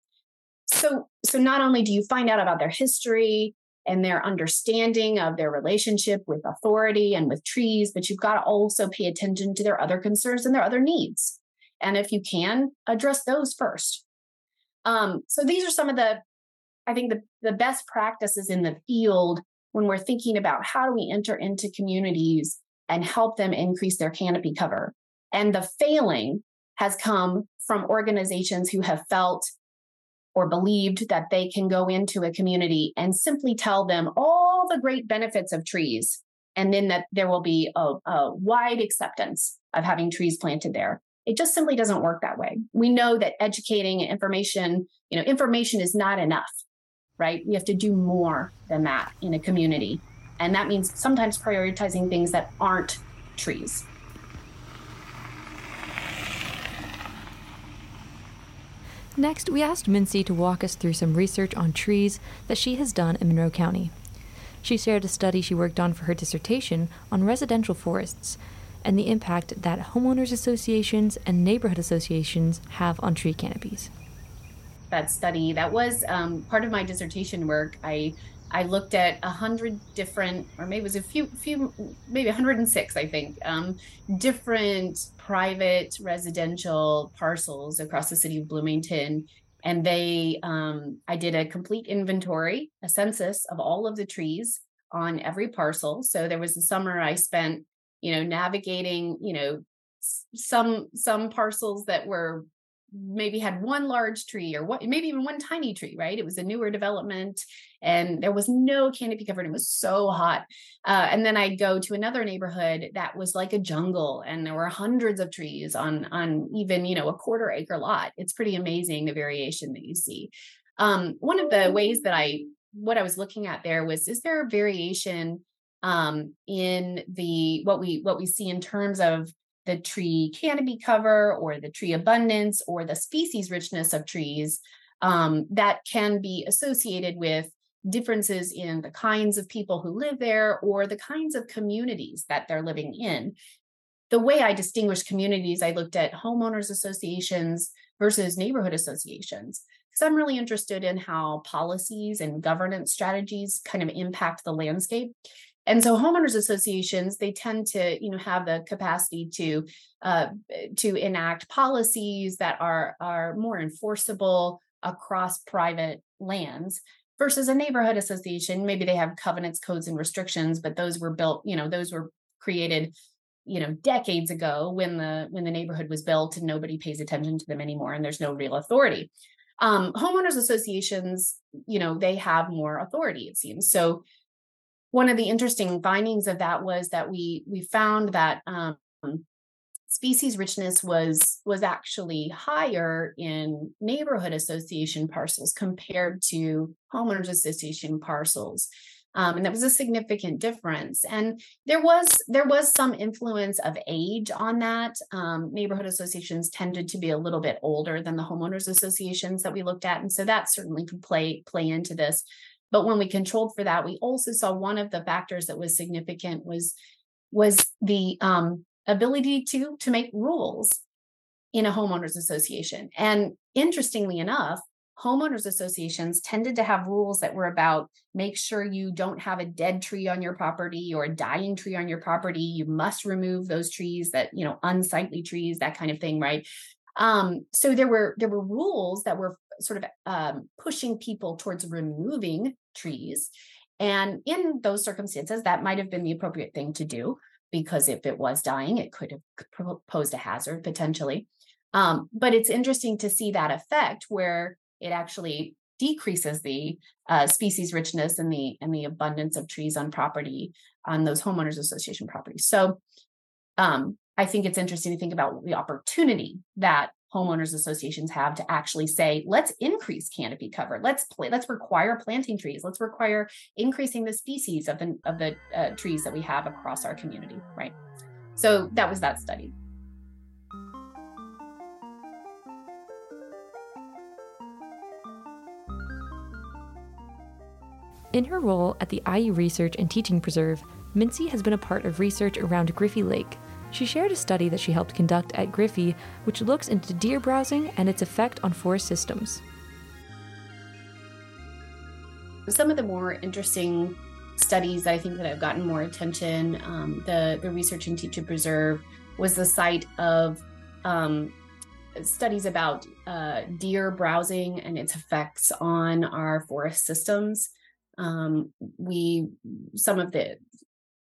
So, 0.68 1.08
so 1.26 1.40
not 1.40 1.62
only 1.62 1.82
do 1.82 1.94
you 1.94 2.04
find 2.10 2.30
out 2.30 2.42
about 2.42 2.60
their 2.60 2.70
history, 2.70 3.56
and 3.90 4.06
their 4.06 4.24
understanding 4.24 5.18
of 5.18 5.36
their 5.36 5.50
relationship 5.50 6.22
with 6.28 6.42
authority 6.46 7.16
and 7.16 7.28
with 7.28 7.44
trees, 7.44 7.92
but 7.92 8.08
you've 8.08 8.20
got 8.20 8.36
to 8.36 8.42
also 8.42 8.88
pay 8.88 9.06
attention 9.06 9.56
to 9.56 9.64
their 9.64 9.82
other 9.82 9.98
concerns 9.98 10.46
and 10.46 10.54
their 10.54 10.64
other 10.64 10.80
needs. 10.80 11.40
And 11.82 11.98
if 11.98 12.12
you 12.12 12.22
can, 12.22 12.70
address 12.88 13.24
those 13.24 13.56
first. 13.58 14.06
Um, 14.86 15.24
so 15.28 15.44
these 15.44 15.68
are 15.68 15.72
some 15.72 15.90
of 15.90 15.96
the, 15.96 16.20
I 16.86 16.94
think, 16.94 17.12
the, 17.12 17.22
the 17.42 17.52
best 17.52 17.88
practices 17.88 18.48
in 18.52 18.62
the 18.62 18.78
field 18.86 19.40
when 19.72 19.86
we're 19.86 19.98
thinking 19.98 20.38
about 20.38 20.64
how 20.64 20.86
do 20.86 20.94
we 20.94 21.10
enter 21.12 21.36
into 21.36 21.72
communities 21.76 22.60
and 22.88 23.04
help 23.04 23.38
them 23.38 23.54
increase 23.54 23.98
their 23.98 24.12
canopy 24.12 24.54
cover. 24.54 24.94
And 25.34 25.54
the 25.54 25.68
failing 25.80 26.44
has 26.76 26.96
come 26.96 27.48
from 27.66 27.86
organizations 27.86 28.70
who 28.70 28.82
have 28.82 29.04
felt 29.10 29.44
or 30.40 30.48
believed 30.48 31.10
that 31.10 31.30
they 31.30 31.50
can 31.50 31.68
go 31.68 31.88
into 31.88 32.24
a 32.24 32.32
community 32.32 32.94
and 32.96 33.14
simply 33.14 33.54
tell 33.56 33.86
them 33.86 34.10
all 34.16 34.68
the 34.70 34.80
great 34.80 35.08
benefits 35.08 35.52
of 35.52 35.66
trees 35.66 36.24
and 36.56 36.74
then 36.74 36.88
that 36.88 37.06
there 37.12 37.28
will 37.28 37.42
be 37.42 37.70
a, 37.76 37.94
a, 38.06 38.34
wide 38.36 38.80
acceptance 38.80 39.60
of 39.74 39.84
having 39.84 40.10
trees 40.10 40.38
planted 40.38 40.74
there. 40.74 41.02
It 41.26 41.38
just 41.38 41.54
simply 41.54 41.76
doesn't 41.76 42.02
work 42.02 42.22
that 42.22 42.38
way. 42.38 42.58
We 42.72 42.90
know 42.90 43.18
that 43.18 43.34
educating 43.42 44.00
information 44.00 44.88
you 45.10 45.20
know 45.20 45.26
information 45.26 45.82
is 45.82 45.94
not 45.94 46.20
enough 46.20 46.50
right? 47.20 47.44
We 47.46 47.54
have 47.54 47.66
to 47.66 47.74
do 47.74 47.96
more 47.96 48.54
than 48.70 48.84
that 48.86 49.12
in 49.22 49.34
a 49.34 49.40
community. 49.40 50.00
And 50.40 50.56
that 50.56 50.68
means 50.68 50.98
sometimes 50.98 51.38
prioritizing 51.38 52.08
things 52.08 52.32
that 52.32 52.52
aren't 52.62 52.98
trees 53.36 53.84
Next, 59.20 59.50
we 59.50 59.62
asked 59.62 59.90
Mincey 59.90 60.24
to 60.24 60.34
walk 60.34 60.64
us 60.64 60.76
through 60.76 60.94
some 60.94 61.14
research 61.14 61.54
on 61.54 61.74
trees 61.74 62.22
that 62.48 62.58
she 62.58 62.76
has 62.76 62.94
done 62.94 63.18
in 63.20 63.28
Monroe 63.28 63.50
County. 63.50 63.92
She 64.62 64.78
shared 64.78 65.04
a 65.04 65.10
study 65.10 65.42
she 65.42 65.54
worked 65.54 65.78
on 65.78 65.92
for 65.92 66.06
her 66.06 66.14
dissertation 66.14 66.88
on 67.12 67.26
residential 67.26 67.76
forests 67.76 68.38
and 68.86 68.98
the 68.98 69.10
impact 69.10 69.62
that 69.62 69.88
homeowners 69.88 70.32
associations 70.32 71.18
and 71.26 71.44
neighborhood 71.44 71.78
associations 71.78 72.62
have 72.70 72.98
on 73.04 73.14
tree 73.14 73.34
canopies. 73.34 73.90
That 74.90 75.12
study, 75.12 75.52
that 75.52 75.74
was 75.74 76.06
um, 76.08 76.44
part 76.44 76.64
of 76.64 76.72
my 76.72 76.84
dissertation 76.84 77.46
work. 77.46 77.78
I 77.84 78.14
I 78.52 78.64
looked 78.64 78.94
at 78.94 79.20
a 79.24 79.30
hundred 79.30 79.80
different, 79.94 80.48
or 80.58 80.66
maybe 80.66 80.80
it 80.80 80.84
was 80.84 80.96
a 80.96 81.02
few, 81.02 81.28
few, 81.28 81.74
maybe 82.08 82.28
106, 82.28 82.98
I 82.98 83.06
think, 83.06 83.38
um, 83.46 83.78
different 84.18 85.12
private 85.18 85.98
residential 86.02 87.12
parcels 87.18 87.80
across 87.80 88.10
the 88.10 88.16
city 88.16 88.40
of 88.40 88.48
Bloomington. 88.48 89.28
And 89.64 89.86
they, 89.86 90.40
um, 90.42 91.00
I 91.08 91.16
did 91.16 91.36
a 91.36 91.46
complete 91.46 91.88
inventory, 91.88 92.72
a 92.82 92.90
census 92.90 93.46
of 93.46 93.60
all 93.60 93.86
of 93.86 93.96
the 93.96 94.06
trees 94.06 94.62
on 94.92 95.20
every 95.20 95.50
parcel. 95.50 96.02
So 96.02 96.28
there 96.28 96.40
was 96.40 96.58
a 96.58 96.62
summer 96.62 97.00
I 97.00 97.16
spent, 97.16 97.66
you 98.02 98.14
know, 98.14 98.24
navigating, 98.24 99.18
you 99.22 99.34
know, 99.34 99.64
some 100.34 100.88
some 100.96 101.30
parcels 101.30 101.86
that 101.86 102.08
were 102.08 102.46
maybe 102.94 103.40
had 103.40 103.62
one 103.62 103.88
large 103.88 104.26
tree 104.26 104.56
or 104.56 104.64
what 104.64 104.82
maybe 104.84 105.08
even 105.08 105.24
one 105.24 105.40
tiny 105.40 105.74
tree 105.74 105.96
right? 105.98 106.18
It 106.18 106.26
was 106.26 106.38
a 106.38 106.44
newer 106.44 106.70
development 106.70 107.44
and 107.82 108.22
there 108.22 108.32
was 108.32 108.50
no 108.50 108.92
canopy 108.92 109.26
covered 109.26 109.46
it 109.46 109.52
was 109.52 109.70
so 109.70 110.10
hot. 110.10 110.46
Uh, 110.86 111.08
and 111.12 111.26
then 111.26 111.38
i'd 111.38 111.60
go 111.60 111.80
to 111.80 111.94
another 111.94 112.24
neighborhood 112.24 112.90
that 112.94 113.16
was 113.16 113.36
like 113.36 113.54
a 113.54 113.60
jungle 113.60 114.24
and 114.26 114.46
there 114.46 114.54
were 114.54 114.68
hundreds 114.68 115.20
of 115.20 115.32
trees 115.32 115.76
on 115.76 116.06
on 116.12 116.50
even 116.56 116.86
you 116.86 116.96
know 116.96 117.10
a 117.10 117.14
quarter 117.14 117.52
acre 117.52 117.78
lot. 117.78 118.12
It's 118.18 118.34
pretty 118.34 118.56
amazing 118.56 119.06
the 119.06 119.14
variation 119.14 119.74
that 119.74 119.84
you 119.84 119.96
see. 119.96 120.32
Um, 120.78 121.16
one 121.20 121.40
of 121.40 121.50
the 121.50 121.72
ways 121.72 122.02
that 122.04 122.14
i 122.14 122.46
what 122.74 122.98
i 122.98 123.04
was 123.04 123.18
looking 123.18 123.48
at 123.48 123.64
there 123.64 123.84
was 123.84 124.08
is 124.08 124.22
there 124.22 124.46
a 124.46 124.50
variation 124.50 125.42
um, 125.82 126.34
in 126.48 127.04
the 127.08 127.64
what 127.64 127.80
we 127.80 128.02
what 128.02 128.18
we 128.18 128.26
see 128.26 128.50
in 128.50 128.62
terms 128.62 129.00
of 129.00 129.30
the 129.66 129.78
tree 129.78 130.34
canopy 130.36 130.78
cover 130.78 131.36
or 131.36 131.60
the 131.60 131.70
tree 131.70 131.94
abundance 131.94 132.62
or 132.68 132.86
the 132.86 132.96
species 132.96 133.52
richness 133.52 133.94
of 133.94 134.06
trees 134.06 134.62
um, 135.02 135.48
that 135.52 135.80
can 135.90 136.22
be 136.22 136.46
associated 136.48 137.16
with 137.16 137.50
differences 137.88 138.52
in 138.52 138.82
the 138.82 138.92
kinds 138.92 139.38
of 139.38 139.48
people 139.48 139.82
who 139.82 139.92
live 139.92 140.20
there 140.20 140.60
or 140.60 140.86
the 140.86 140.98
kinds 140.98 141.36
of 141.36 141.48
communities 141.48 142.26
that 142.28 142.48
they're 142.48 142.62
living 142.62 142.94
in. 142.94 143.36
The 144.10 144.20
way 144.20 144.42
I 144.42 144.54
distinguish 144.54 145.04
communities, 145.04 145.62
I 145.62 145.72
looked 145.72 145.96
at 145.96 146.12
homeowners 146.12 146.72
associations 146.72 147.72
versus 148.00 148.38
neighborhood 148.38 148.74
associations 148.74 149.62
because 149.92 150.06
I'm 150.06 150.16
really 150.16 150.38
interested 150.38 150.84
in 150.84 150.98
how 150.98 151.42
policies 151.46 152.20
and 152.22 152.42
governance 152.42 152.92
strategies 152.92 153.62
kind 153.64 153.84
of 153.84 153.90
impact 153.90 154.44
the 154.44 154.54
landscape 154.54 155.14
and 155.70 155.84
so 155.84 155.96
homeowners 155.96 156.36
associations 156.36 157.18
they 157.18 157.32
tend 157.32 157.68
to 157.68 158.04
you 158.04 158.10
know 158.10 158.18
have 158.18 158.46
the 158.46 158.66
capacity 158.68 159.30
to 159.36 159.66
uh, 160.02 160.28
to 160.76 160.96
enact 160.96 161.48
policies 161.48 162.38
that 162.38 162.60
are 162.60 162.96
are 163.00 163.36
more 163.36 163.60
enforceable 163.60 164.62
across 164.82 165.40
private 165.40 166.02
lands 166.20 166.82
versus 167.20 167.50
a 167.50 167.56
neighborhood 167.56 167.98
association. 167.98 168.66
Maybe 168.66 168.86
they 168.86 168.96
have 168.96 169.16
covenants 169.16 169.60
codes 169.60 169.88
and 169.88 169.98
restrictions 169.98 170.60
but 170.60 170.76
those 170.76 171.00
were 171.00 171.12
built 171.12 171.44
you 171.46 171.56
know 171.56 171.70
those 171.70 171.92
were 171.92 172.12
created 172.40 172.96
you 173.46 173.60
know 173.60 173.72
decades 173.74 174.32
ago 174.32 174.72
when 174.72 174.98
the 174.98 175.28
when 175.30 175.44
the 175.44 175.52
neighborhood 175.52 175.90
was 175.90 176.02
built 176.02 176.38
and 176.38 176.48
nobody 176.48 176.78
pays 176.80 177.00
attention 177.00 177.38
to 177.38 177.46
them 177.46 177.62
anymore 177.62 177.94
and 177.94 178.04
there's 178.04 178.22
no 178.22 178.34
real 178.34 178.56
authority. 178.56 179.12
Um, 179.62 179.92
homeowners 179.94 180.38
associations 180.38 181.36
you 181.68 181.78
know 181.78 181.96
they 181.96 182.16
have 182.16 182.50
more 182.50 182.80
authority 182.80 183.28
it 183.28 183.38
seems. 183.38 183.70
So 183.70 184.04
one 184.92 185.10
of 185.10 185.18
the 185.18 185.30
interesting 185.30 185.82
findings 185.82 186.28
of 186.28 186.40
that 186.40 186.64
was 186.64 186.90
that 186.90 187.10
we 187.10 187.44
we 187.48 187.62
found 187.62 188.14
that 188.14 188.42
um, 188.48 188.78
species 189.88 190.38
richness 190.38 190.84
was 190.84 191.42
was 191.46 191.64
actually 191.64 192.30
higher 192.30 193.14
in 193.18 193.72
neighborhood 193.82 194.34
association 194.34 195.08
parcels 195.08 195.54
compared 195.54 196.22
to 196.22 196.76
homeowners 196.94 197.30
association 197.30 198.00
parcels 198.00 198.70
um, 199.16 199.38
and 199.38 199.46
that 199.46 199.52
was 199.52 199.64
a 199.64 199.70
significant 199.70 200.40
difference. 200.40 201.04
And 201.04 201.42
there 201.66 201.82
was 201.82 202.08
there 202.28 202.46
was 202.46 202.72
some 202.72 202.94
influence 202.94 203.60
of 203.60 203.78
age 203.88 204.30
on 204.34 204.60
that 204.60 204.98
um, 205.12 205.52
neighborhood 205.52 205.88
associations 205.88 206.50
tended 206.50 206.88
to 206.90 206.98
be 206.98 207.10
a 207.10 207.18
little 207.18 207.42
bit 207.42 207.60
older 207.62 208.02
than 208.02 208.16
the 208.16 208.24
homeowners 208.24 208.68
associations 208.68 209.44
that 209.44 209.54
we 209.54 209.64
looked 209.64 209.86
at 209.86 210.02
and 210.02 210.12
so 210.12 210.24
that 210.26 210.52
certainly 210.52 210.86
could 210.86 211.02
play 211.02 211.44
play 211.48 211.68
into 211.68 211.96
this 211.96 212.24
but 212.72 212.86
when 212.86 212.98
we 212.98 213.08
controlled 213.08 213.54
for 213.56 213.64
that, 213.64 213.86
we 213.86 213.98
also 214.02 214.32
saw 214.32 214.54
one 214.54 214.78
of 214.78 214.92
the 214.92 215.04
factors 215.04 215.48
that 215.48 215.58
was 215.58 215.76
significant 215.76 216.46
was 216.46 216.76
was 217.32 217.68
the 217.82 218.18
um, 218.22 218.66
ability 218.88 219.44
to 219.44 219.78
to 219.80 219.92
make 219.92 220.10
rules 220.14 220.70
in 221.54 221.66
a 221.66 221.72
homeowners 221.72 222.16
association. 222.16 222.90
And 222.98 223.34
interestingly 223.56 224.20
enough, 224.20 224.60
homeowners 225.02 225.46
associations 225.46 226.20
tended 226.22 226.56
to 226.58 226.64
have 226.64 226.88
rules 226.88 227.22
that 227.22 227.34
were 227.34 227.48
about 227.48 227.90
make 228.14 228.38
sure 228.38 228.64
you 228.64 228.92
don't 228.92 229.20
have 229.20 229.40
a 229.40 229.46
dead 229.46 229.82
tree 229.82 230.08
on 230.08 230.22
your 230.22 230.34
property 230.34 230.94
or 230.94 231.06
a 231.06 231.16
dying 231.16 231.56
tree 231.56 231.76
on 231.76 231.88
your 231.88 232.02
property 232.02 232.42
you 232.42 232.66
must 232.66 233.06
remove 233.06 233.48
those 233.48 233.72
trees 233.72 234.12
that 234.12 234.30
you 234.34 234.44
know 234.44 234.60
unsightly 234.64 235.22
trees 235.22 235.60
that 235.60 235.78
kind 235.78 235.90
of 235.90 236.00
thing 236.00 236.20
right 236.20 236.46
um, 236.98 237.46
so 237.54 237.74
there 237.74 237.88
were 237.88 238.14
there 238.18 238.28
were 238.28 238.42
rules 238.42 239.04
that 239.04 239.18
were 239.18 239.38
sort 239.62 239.84
of 239.84 239.90
um, 240.06 240.50
pushing 240.62 240.98
people 240.98 241.36
towards 241.36 241.68
removing 241.68 242.56
trees. 242.76 243.30
And 243.80 244.22
in 244.26 244.60
those 244.62 244.84
circumstances, 244.84 245.44
that 245.44 245.64
might 245.64 245.78
have 245.78 245.90
been 245.90 246.04
the 246.04 246.12
appropriate 246.12 246.54
thing 246.54 246.74
to 246.74 246.86
do 246.86 247.18
because 247.52 247.88
if 247.88 248.06
it 248.06 248.18
was 248.18 248.42
dying, 248.42 248.78
it 248.78 248.92
could 248.92 249.12
have 249.12 249.78
posed 249.88 250.14
a 250.14 250.18
hazard 250.18 250.64
potentially. 250.64 251.28
Um, 251.74 252.10
but 252.14 252.34
it's 252.34 252.50
interesting 252.50 252.98
to 253.00 253.10
see 253.10 253.32
that 253.32 253.52
effect 253.52 254.06
where 254.10 254.58
it 254.80 254.90
actually 254.90 255.56
decreases 255.78 256.42
the 256.42 256.78
uh, 257.08 257.26
species 257.28 257.74
richness 257.74 258.20
and 258.20 258.32
the 258.32 258.58
and 258.60 258.74
the 258.74 258.84
abundance 258.84 259.38
of 259.38 259.48
trees 259.48 259.78
on 259.78 259.92
property 259.92 260.52
on 260.86 261.06
those 261.06 261.22
homeowners 261.22 261.58
association 261.58 262.08
properties. 262.08 262.46
So 262.46 262.82
um, 263.58 263.98
I 264.18 264.26
think 264.26 264.46
it's 264.46 264.58
interesting 264.58 264.92
to 264.92 265.00
think 265.00 265.14
about 265.14 265.46
the 265.46 265.54
opportunity 265.54 266.40
that 266.58 266.90
homeowners 267.14 267.54
associations 267.54 268.12
have 268.12 268.36
to 268.36 268.52
actually 268.52 268.88
say 268.88 269.24
let's 269.28 269.52
increase 269.60 270.10
canopy 270.10 270.50
cover. 270.50 270.80
Let's 270.84 271.06
play 271.06 271.30
let's 271.30 271.50
require 271.50 272.00
planting 272.04 272.38
trees. 272.38 272.62
Let's 272.64 272.82
require 272.82 273.30
increasing 273.58 274.06
the 274.06 274.14
species 274.14 274.68
of 274.68 274.80
the 274.80 274.98
of 275.06 275.18
the 275.18 275.36
uh, 275.56 275.72
trees 275.72 276.04
that 276.04 276.14
we 276.14 276.22
have 276.22 276.48
across 276.48 276.86
our 276.86 276.96
community 276.96 277.40
right? 277.56 277.74
So 278.36 278.70
that 278.74 278.90
was 278.90 279.00
that 279.02 279.20
study. 279.20 279.54
In 288.12 288.26
her 288.26 288.40
role 288.40 288.76
at 288.80 288.90
the 288.90 289.04
IU 289.08 289.34
Research 289.34 289.76
and 289.78 289.90
Teaching 289.90 290.20
Preserve, 290.20 290.64
Mincey 290.96 291.28
has 291.28 291.44
been 291.44 291.54
a 291.54 291.58
part 291.58 291.86
of 291.86 292.00
research 292.00 292.40
around 292.40 292.74
Griffey 292.76 293.04
Lake, 293.04 293.38
she 293.72 293.86
shared 293.86 294.12
a 294.12 294.16
study 294.16 294.50
that 294.50 294.60
she 294.60 294.72
helped 294.72 294.96
conduct 294.96 295.32
at 295.36 295.52
Griffey, 295.52 295.96
which 296.24 296.42
looks 296.42 296.68
into 296.68 296.94
deer 296.94 297.20
browsing 297.20 297.70
and 297.78 297.88
its 297.88 298.02
effect 298.02 298.40
on 298.44 298.52
forest 298.52 298.88
systems. 298.88 299.42
Some 302.48 302.72
of 302.72 302.78
the 302.78 302.84
more 302.84 303.14
interesting 303.14 303.96
studies 304.36 304.84
that 304.84 304.94
I 304.94 304.98
think 304.98 305.18
that 305.18 305.26
have 305.26 305.40
gotten 305.40 305.68
more 305.68 305.82
attention, 305.84 306.60
um, 306.64 307.04
the 307.06 307.40
the 307.42 307.52
research 307.52 307.88
and 307.88 307.98
Teaching 307.98 308.26
Preserve 308.26 308.82
was 309.18 309.36
the 309.36 309.46
site 309.46 309.86
of 310.00 310.42
um, 310.84 311.34
studies 312.02 312.46
about 312.46 312.88
uh, 313.06 313.42
deer 313.58 313.92
browsing 313.92 314.62
and 314.62 314.78
its 314.78 314.96
effects 314.96 315.52
on 315.60 316.04
our 316.04 316.42
forest 316.48 316.86
systems. 316.86 317.50
Um, 317.98 318.52
we 318.78 319.30
some 319.76 320.00
of 320.00 320.12
the 320.12 320.38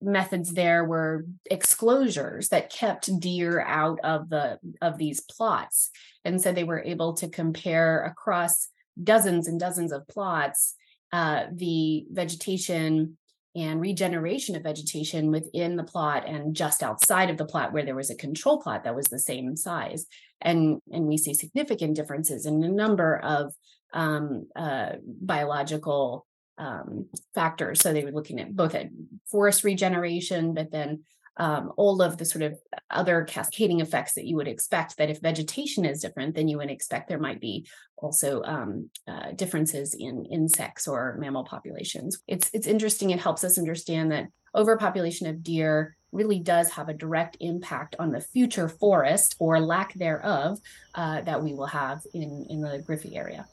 methods 0.00 0.52
there 0.52 0.84
were 0.84 1.24
exclosures 1.50 2.48
that 2.50 2.70
kept 2.70 3.18
deer 3.18 3.60
out 3.62 3.98
of 4.04 4.28
the 4.28 4.58
of 4.80 4.98
these 4.98 5.20
plots. 5.20 5.90
And 6.24 6.40
so 6.40 6.52
they 6.52 6.64
were 6.64 6.82
able 6.82 7.14
to 7.14 7.28
compare 7.28 8.04
across 8.04 8.68
dozens 9.02 9.48
and 9.48 9.58
dozens 9.58 9.92
of 9.92 10.06
plots 10.08 10.74
uh, 11.12 11.44
the 11.52 12.06
vegetation 12.10 13.16
and 13.54 13.80
regeneration 13.80 14.54
of 14.54 14.62
vegetation 14.62 15.30
within 15.30 15.76
the 15.76 15.84
plot 15.84 16.28
and 16.28 16.54
just 16.54 16.82
outside 16.82 17.30
of 17.30 17.38
the 17.38 17.46
plot 17.46 17.72
where 17.72 17.84
there 17.84 17.94
was 17.94 18.10
a 18.10 18.14
control 18.14 18.60
plot 18.60 18.84
that 18.84 18.94
was 18.94 19.06
the 19.06 19.18
same 19.18 19.56
size. 19.56 20.06
And 20.42 20.80
and 20.92 21.06
we 21.06 21.16
see 21.16 21.32
significant 21.32 21.96
differences 21.96 22.44
in 22.44 22.62
a 22.62 22.68
number 22.68 23.16
of 23.16 23.54
um, 23.94 24.46
uh, 24.54 24.92
biological 25.04 26.26
um, 26.58 27.08
factors. 27.34 27.80
So 27.80 27.92
they 27.92 28.04
were 28.04 28.12
looking 28.12 28.40
at 28.40 28.54
both 28.54 28.74
at 28.74 28.88
forest 29.30 29.64
regeneration, 29.64 30.54
but 30.54 30.70
then 30.70 31.04
um, 31.38 31.72
all 31.76 32.00
of 32.00 32.16
the 32.16 32.24
sort 32.24 32.42
of 32.42 32.58
other 32.90 33.24
cascading 33.24 33.80
effects 33.80 34.14
that 34.14 34.24
you 34.24 34.36
would 34.36 34.48
expect 34.48 34.96
that 34.96 35.10
if 35.10 35.20
vegetation 35.20 35.84
is 35.84 36.00
different 36.00 36.34
then 36.34 36.48
you 36.48 36.56
would 36.56 36.70
expect 36.70 37.08
there 37.08 37.18
might 37.18 37.40
be 37.40 37.66
also 37.98 38.42
um, 38.44 38.88
uh, 39.06 39.32
differences 39.32 39.92
in 39.92 40.24
insects 40.26 40.88
or 40.88 41.16
mammal 41.18 41.44
populations 41.44 42.22
it's 42.26 42.48
it's 42.54 42.66
interesting 42.66 43.10
it 43.10 43.20
helps 43.20 43.44
us 43.44 43.58
understand 43.58 44.10
that 44.10 44.28
overpopulation 44.54 45.26
of 45.26 45.42
deer 45.42 45.94
really 46.12 46.38
does 46.38 46.70
have 46.70 46.88
a 46.88 46.94
direct 46.94 47.36
impact 47.40 47.94
on 47.98 48.10
the 48.10 48.20
future 48.20 48.68
forest 48.68 49.36
or 49.38 49.60
lack 49.60 49.92
thereof 49.94 50.58
uh, 50.94 51.20
that 51.22 51.42
we 51.42 51.52
will 51.52 51.66
have 51.66 52.00
in, 52.14 52.46
in 52.48 52.60
the 52.62 52.82
Griffey 52.86 53.16
area. 53.16 53.46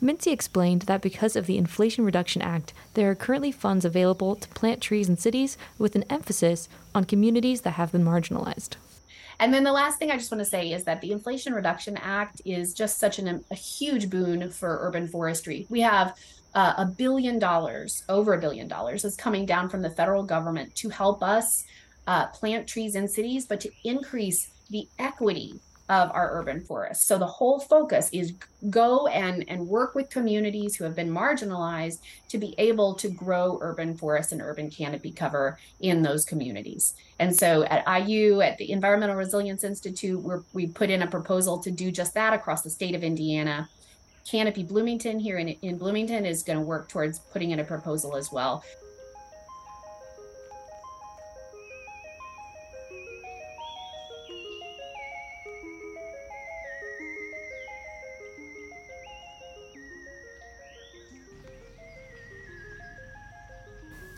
Mincey 0.00 0.32
explained 0.32 0.82
that 0.82 1.02
because 1.02 1.36
of 1.36 1.46
the 1.46 1.56
Inflation 1.56 2.04
Reduction 2.04 2.42
Act, 2.42 2.74
there 2.94 3.10
are 3.10 3.14
currently 3.14 3.52
funds 3.52 3.84
available 3.84 4.36
to 4.36 4.48
plant 4.48 4.80
trees 4.80 5.08
in 5.08 5.16
cities 5.16 5.56
with 5.78 5.94
an 5.94 6.04
emphasis 6.10 6.68
on 6.94 7.04
communities 7.04 7.62
that 7.62 7.72
have 7.72 7.92
been 7.92 8.04
marginalized. 8.04 8.76
And 9.40 9.52
then 9.52 9.64
the 9.64 9.72
last 9.72 9.98
thing 9.98 10.10
I 10.10 10.16
just 10.16 10.30
want 10.30 10.40
to 10.40 10.44
say 10.44 10.72
is 10.72 10.84
that 10.84 11.00
the 11.00 11.10
Inflation 11.10 11.54
Reduction 11.54 11.96
Act 11.96 12.40
is 12.44 12.74
just 12.74 12.98
such 12.98 13.18
an, 13.18 13.44
a 13.50 13.54
huge 13.54 14.10
boon 14.10 14.50
for 14.50 14.78
urban 14.82 15.08
forestry. 15.08 15.66
We 15.68 15.80
have 15.80 16.16
uh, 16.54 16.74
a 16.78 16.86
billion 16.86 17.38
dollars, 17.38 18.04
over 18.08 18.34
a 18.34 18.40
billion 18.40 18.68
dollars, 18.68 19.04
is 19.04 19.16
coming 19.16 19.44
down 19.44 19.68
from 19.68 19.82
the 19.82 19.90
federal 19.90 20.22
government 20.22 20.74
to 20.76 20.88
help 20.88 21.22
us 21.22 21.64
uh, 22.06 22.26
plant 22.28 22.68
trees 22.68 22.94
in 22.94 23.08
cities, 23.08 23.46
but 23.46 23.60
to 23.60 23.70
increase 23.82 24.50
the 24.70 24.86
equity 24.98 25.60
of 25.88 26.10
our 26.12 26.30
urban 26.38 26.60
forests. 26.60 27.06
So 27.06 27.18
the 27.18 27.26
whole 27.26 27.60
focus 27.60 28.08
is 28.12 28.34
go 28.70 29.06
and 29.08 29.44
and 29.48 29.68
work 29.68 29.94
with 29.94 30.08
communities 30.08 30.74
who 30.74 30.84
have 30.84 30.96
been 30.96 31.10
marginalized 31.10 31.98
to 32.30 32.38
be 32.38 32.54
able 32.56 32.94
to 32.94 33.08
grow 33.08 33.58
urban 33.60 33.96
forests 33.96 34.32
and 34.32 34.40
urban 34.40 34.70
canopy 34.70 35.12
cover 35.12 35.58
in 35.80 36.02
those 36.02 36.24
communities. 36.24 36.94
And 37.18 37.36
so 37.36 37.64
at 37.64 38.06
IU 38.06 38.40
at 38.40 38.56
the 38.56 38.72
Environmental 38.72 39.16
Resilience 39.16 39.62
Institute 39.62 40.22
we 40.22 40.34
we 40.54 40.66
put 40.66 40.88
in 40.88 41.02
a 41.02 41.06
proposal 41.06 41.58
to 41.58 41.70
do 41.70 41.90
just 41.90 42.14
that 42.14 42.32
across 42.32 42.62
the 42.62 42.70
state 42.70 42.94
of 42.94 43.04
Indiana. 43.04 43.68
Canopy 44.30 44.62
Bloomington 44.62 45.18
here 45.18 45.36
in, 45.36 45.48
in 45.48 45.76
Bloomington 45.76 46.24
is 46.24 46.42
going 46.42 46.58
to 46.58 46.64
work 46.64 46.88
towards 46.88 47.18
putting 47.18 47.50
in 47.50 47.60
a 47.60 47.64
proposal 47.64 48.16
as 48.16 48.32
well. 48.32 48.64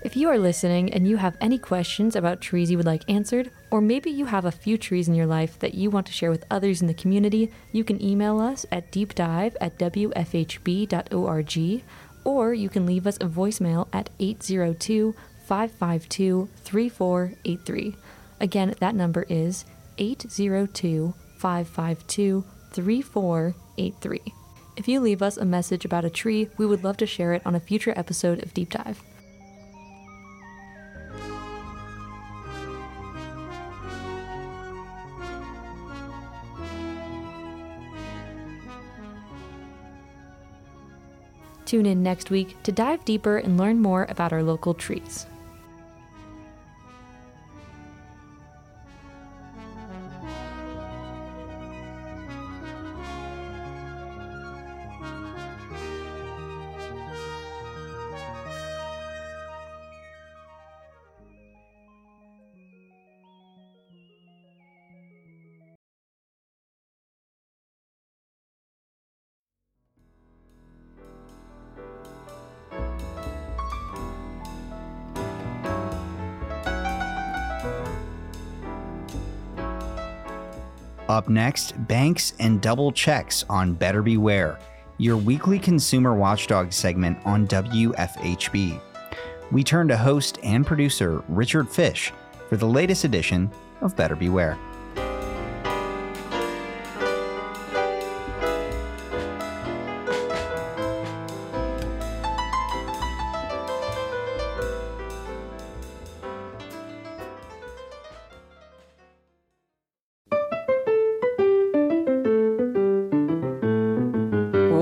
If 0.02 0.14
you 0.14 0.28
are 0.28 0.38
listening 0.38 0.92
and 0.92 1.08
you 1.08 1.16
have 1.16 1.36
any 1.40 1.58
questions 1.58 2.14
about 2.14 2.40
trees 2.40 2.70
you 2.70 2.76
would 2.76 2.86
like 2.86 3.08
answered, 3.08 3.50
or 3.70 3.80
maybe 3.80 4.10
you 4.10 4.26
have 4.26 4.44
a 4.44 4.52
few 4.52 4.76
trees 4.76 5.08
in 5.08 5.14
your 5.14 5.26
life 5.26 5.58
that 5.58 5.74
you 5.74 5.90
want 5.90 6.06
to 6.06 6.12
share 6.12 6.30
with 6.30 6.44
others 6.50 6.80
in 6.80 6.86
the 6.86 6.94
community, 6.94 7.50
you 7.72 7.82
can 7.82 8.02
email 8.02 8.38
us 8.38 8.66
at 8.70 8.92
deepdive 8.92 9.56
at 9.60 9.78
wfhb.org, 9.78 10.22
or 12.24 12.54
you 12.54 12.68
can 12.68 12.86
leave 12.86 13.06
us 13.06 13.16
a 13.16 13.26
voicemail 13.26 13.88
at 13.92 14.10
802 14.20 15.14
552 15.46 16.48
3483. 16.62 17.96
Again, 18.38 18.74
that 18.78 18.94
number 18.94 19.24
is 19.28 19.64
802 19.98 21.14
552 21.38 22.44
3483. 22.70 24.20
If 24.76 24.88
you 24.88 25.00
leave 25.00 25.22
us 25.22 25.38
a 25.38 25.44
message 25.46 25.86
about 25.86 26.04
a 26.04 26.10
tree, 26.10 26.50
we 26.58 26.66
would 26.66 26.84
love 26.84 26.98
to 26.98 27.06
share 27.06 27.32
it 27.32 27.42
on 27.46 27.54
a 27.54 27.60
future 27.60 27.94
episode 27.96 28.42
of 28.42 28.52
Deep 28.52 28.70
Dive. 28.70 29.02
Tune 41.66 41.84
in 41.84 42.02
next 42.02 42.30
week 42.30 42.56
to 42.62 42.70
dive 42.70 43.04
deeper 43.04 43.38
and 43.38 43.58
learn 43.58 43.82
more 43.82 44.06
about 44.08 44.32
our 44.32 44.42
local 44.42 44.72
trees. 44.72 45.26
Up 81.08 81.28
next, 81.28 81.72
banks 81.86 82.32
and 82.40 82.60
double 82.60 82.90
checks 82.90 83.44
on 83.48 83.74
Better 83.74 84.02
Beware, 84.02 84.58
your 84.98 85.16
weekly 85.16 85.58
consumer 85.58 86.14
watchdog 86.14 86.72
segment 86.72 87.16
on 87.24 87.46
WFHB. 87.46 88.80
We 89.52 89.62
turn 89.62 89.86
to 89.86 89.96
host 89.96 90.40
and 90.42 90.66
producer 90.66 91.22
Richard 91.28 91.68
Fish 91.68 92.12
for 92.48 92.56
the 92.56 92.66
latest 92.66 93.04
edition 93.04 93.48
of 93.82 93.94
Better 93.94 94.16
Beware. 94.16 94.58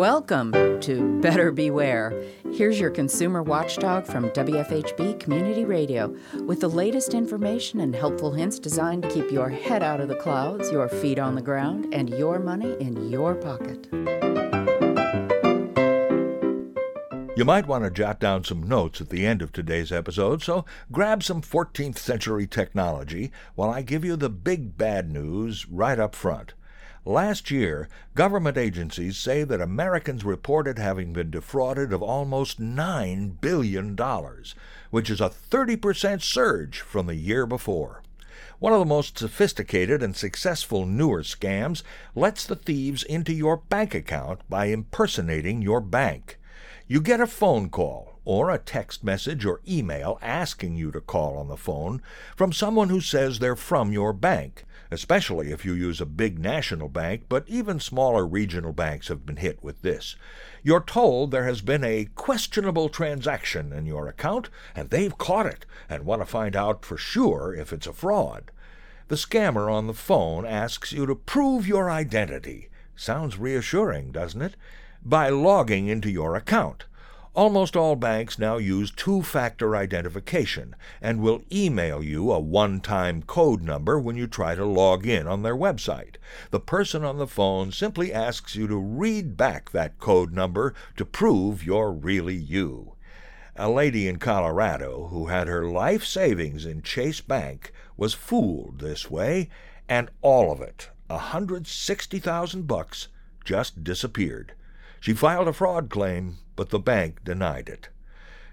Welcome 0.05 0.53
to 0.81 1.19
Better 1.23 1.51
Beware. 1.51 2.13
Here's 2.53 2.79
your 2.79 2.91
consumer 2.91 3.43
watchdog 3.43 4.07
from 4.07 4.29
WFHB 4.33 5.19
Community 5.19 5.65
Radio 5.65 6.15
with 6.45 6.61
the 6.61 6.69
latest 6.69 7.15
information 7.15 7.81
and 7.81 7.97
helpful 7.97 8.31
hints 8.31 8.59
designed 8.59 9.05
to 9.05 9.09
keep 9.09 9.31
your 9.31 9.49
head 9.49 9.83
out 9.83 10.03
of 10.03 10.09
the 10.09 10.15
clouds, 10.15 10.71
your 10.71 10.91
feet 10.91 11.19
on 11.19 11.35
the 11.35 11.41
ground, 11.41 11.95
and 11.95 12.11
your 12.11 12.39
money 12.39 12.77
in 12.81 13.09
your 13.09 13.35
pocket. 13.35 13.89
You 17.35 17.47
might 17.47 17.67
want 17.67 17.85
to 17.85 17.91
jot 17.91 18.21
down 18.21 18.45
some 18.45 18.63
notes 18.63 19.01
at 19.01 19.09
the 19.09 19.25
end 19.25 19.41
of 19.41 19.53
today's 19.53 19.91
episode, 19.91 20.43
so 20.43 20.67
grab 20.93 21.23
some 21.23 21.41
14th 21.41 21.97
century 21.97 22.47
technology 22.47 23.33
while 23.55 23.71
I 23.71 23.81
give 23.81 24.05
you 24.05 24.17
the 24.17 24.29
big 24.29 24.77
bad 24.77 25.11
news 25.11 25.67
right 25.67 25.99
up 25.99 26.15
front. 26.15 26.53
Last 27.07 27.51
year, 27.51 27.91
government 28.15 28.57
agencies 28.57 29.19
say 29.19 29.45
that 29.45 29.61
Americans 29.61 30.25
reported 30.25 30.79
having 30.79 31.13
been 31.13 31.31
defrauded 31.31 31.93
of 31.93 32.03
almost 32.03 32.59
$9 32.59 33.41
billion, 33.43 33.95
which 34.91 35.11
is 35.11 35.21
a 35.21 35.29
30% 35.29 36.23
surge 36.23 36.81
from 36.81 37.07
the 37.07 37.15
year 37.15 37.45
before. 37.45 38.03
One 38.59 38.73
of 38.73 38.79
the 38.79 38.87
most 38.87 39.19
sophisticated 39.19 40.03
and 40.03 40.17
successful 40.17 40.87
newer 40.87 41.23
scams 41.23 41.83
lets 42.15 42.47
the 42.47 42.57
thieves 42.57 43.03
into 43.03 43.35
your 43.35 43.59
bank 43.59 43.95
account 43.95 44.41
by 44.49 44.67
impersonating 44.67 45.61
your 45.61 45.83
bank. 45.83 46.39
You 46.89 47.03
get 47.03 47.21
a 47.21 47.27
phone 47.27 47.69
call 47.69 48.19
or 48.25 48.49
a 48.49 48.57
text 48.57 49.05
message 49.05 49.45
or 49.45 49.61
email 49.69 50.19
asking 50.23 50.77
you 50.77 50.91
to 50.93 51.03
call 51.03 51.37
on 51.37 51.49
the 51.49 51.59
phone 51.59 52.01
from 52.35 52.51
someone 52.51 52.89
who 52.89 53.03
says 53.03 53.39
they're 53.39 53.57
from 53.57 53.93
your 53.93 54.15
bank 54.15 54.65
especially 54.91 55.51
if 55.51 55.65
you 55.65 55.73
use 55.73 56.01
a 56.01 56.07
big 56.07 56.39
national 56.39 56.89
bank, 56.89 57.25
but 57.29 57.49
even 57.49 57.81
smaller 57.81 58.27
regional 58.27 58.73
banks 58.73 59.09
have 59.09 59.25
been 59.25 59.37
hit 59.37 59.63
with 59.63 59.83
this. 59.83 60.17
You're 60.63 60.83
told 60.83 61.31
there 61.31 61.45
has 61.45 61.61
been 61.61 61.85
a 61.85 62.09
questionable 62.15 62.89
transaction 62.89 63.73
in 63.73 63.87
your 63.87 64.09
account, 64.09 64.51
and 64.75 64.91
they've 64.91 65.17
caught 65.17 65.47
it 65.47 65.67
and 65.89 66.05
want 66.05 66.23
to 66.23 66.27
find 66.27 66.57
out 66.57 66.85
for 66.85 66.97
sure 66.97 67.55
if 67.55 67.73
it's 67.73 67.87
a 67.87 67.93
fraud. 67.93 68.51
The 69.09 69.17
scammer 69.17 69.71
on 69.71 69.87
the 69.87 69.95
phone 69.95 70.47
asks 70.47 70.93
you 70.93 71.05
to 71.07 71.15
prove 71.15 71.69
your 71.69 71.91
identity. 71.91 72.71
Sounds 72.97 73.39
reassuring, 73.39 74.13
doesn't 74.13 74.41
it? 74.41 74.57
By 75.05 75.29
logging 75.29 75.89
into 75.89 76.11
your 76.11 76.37
account. 76.37 76.87
Almost 77.35 77.75
all 77.75 77.97
banks 77.97 78.39
now 78.39 78.59
use 78.59 78.93
two 78.93 79.21
factor 79.23 79.75
identification 79.75 80.77
and 81.03 81.21
will 81.21 81.43
email 81.51 82.01
you 82.01 82.31
a 82.31 82.39
one 82.39 82.81
time 82.81 83.23
code 83.23 83.61
number 83.61 83.99
when 83.99 84.15
you 84.15 84.29
try 84.29 84.55
to 84.55 84.65
log 84.65 85.05
in 85.05 85.27
on 85.27 85.43
their 85.43 85.57
website. 85.57 86.15
The 86.53 86.61
person 86.61 87.03
on 87.03 87.19
the 87.19 87.27
phone 87.27 87.73
simply 87.73 88.13
asks 88.13 88.55
you 88.55 88.69
to 88.69 88.77
read 88.77 89.37
back 89.37 89.73
that 89.73 89.99
code 89.99 90.33
number 90.33 90.75
to 90.97 91.05
prove 91.05 91.67
you're 91.67 91.91
really 91.91 92.37
you. 92.37 92.95
A 93.57 93.69
lady 93.69 94.07
in 94.07 94.19
Colorado 94.19 95.09
who 95.09 95.27
had 95.27 95.49
her 95.49 95.67
life 95.69 96.05
savings 96.05 96.65
in 96.65 96.83
Chase 96.83 97.21
Bank 97.21 97.73
was 97.97 98.15
fooled 98.15 98.79
this 98.79 99.11
way, 99.11 99.49
and 99.89 100.09
all 100.23 100.53
of 100.53 100.61
it, 100.61 100.91
a 101.11 101.19
hundred 101.19 101.67
sixty 101.67 102.21
thousand 102.21 102.69
bucks, 102.69 103.09
just 103.45 103.83
disappeared. 103.83 104.55
She 105.01 105.15
filed 105.15 105.49
a 105.49 105.53
fraud 105.53 105.91
claim, 105.91 106.39
but 106.57 106.71
the 106.71 106.79
bank 106.79 107.25
denied 107.25 107.69
it. 107.69 107.89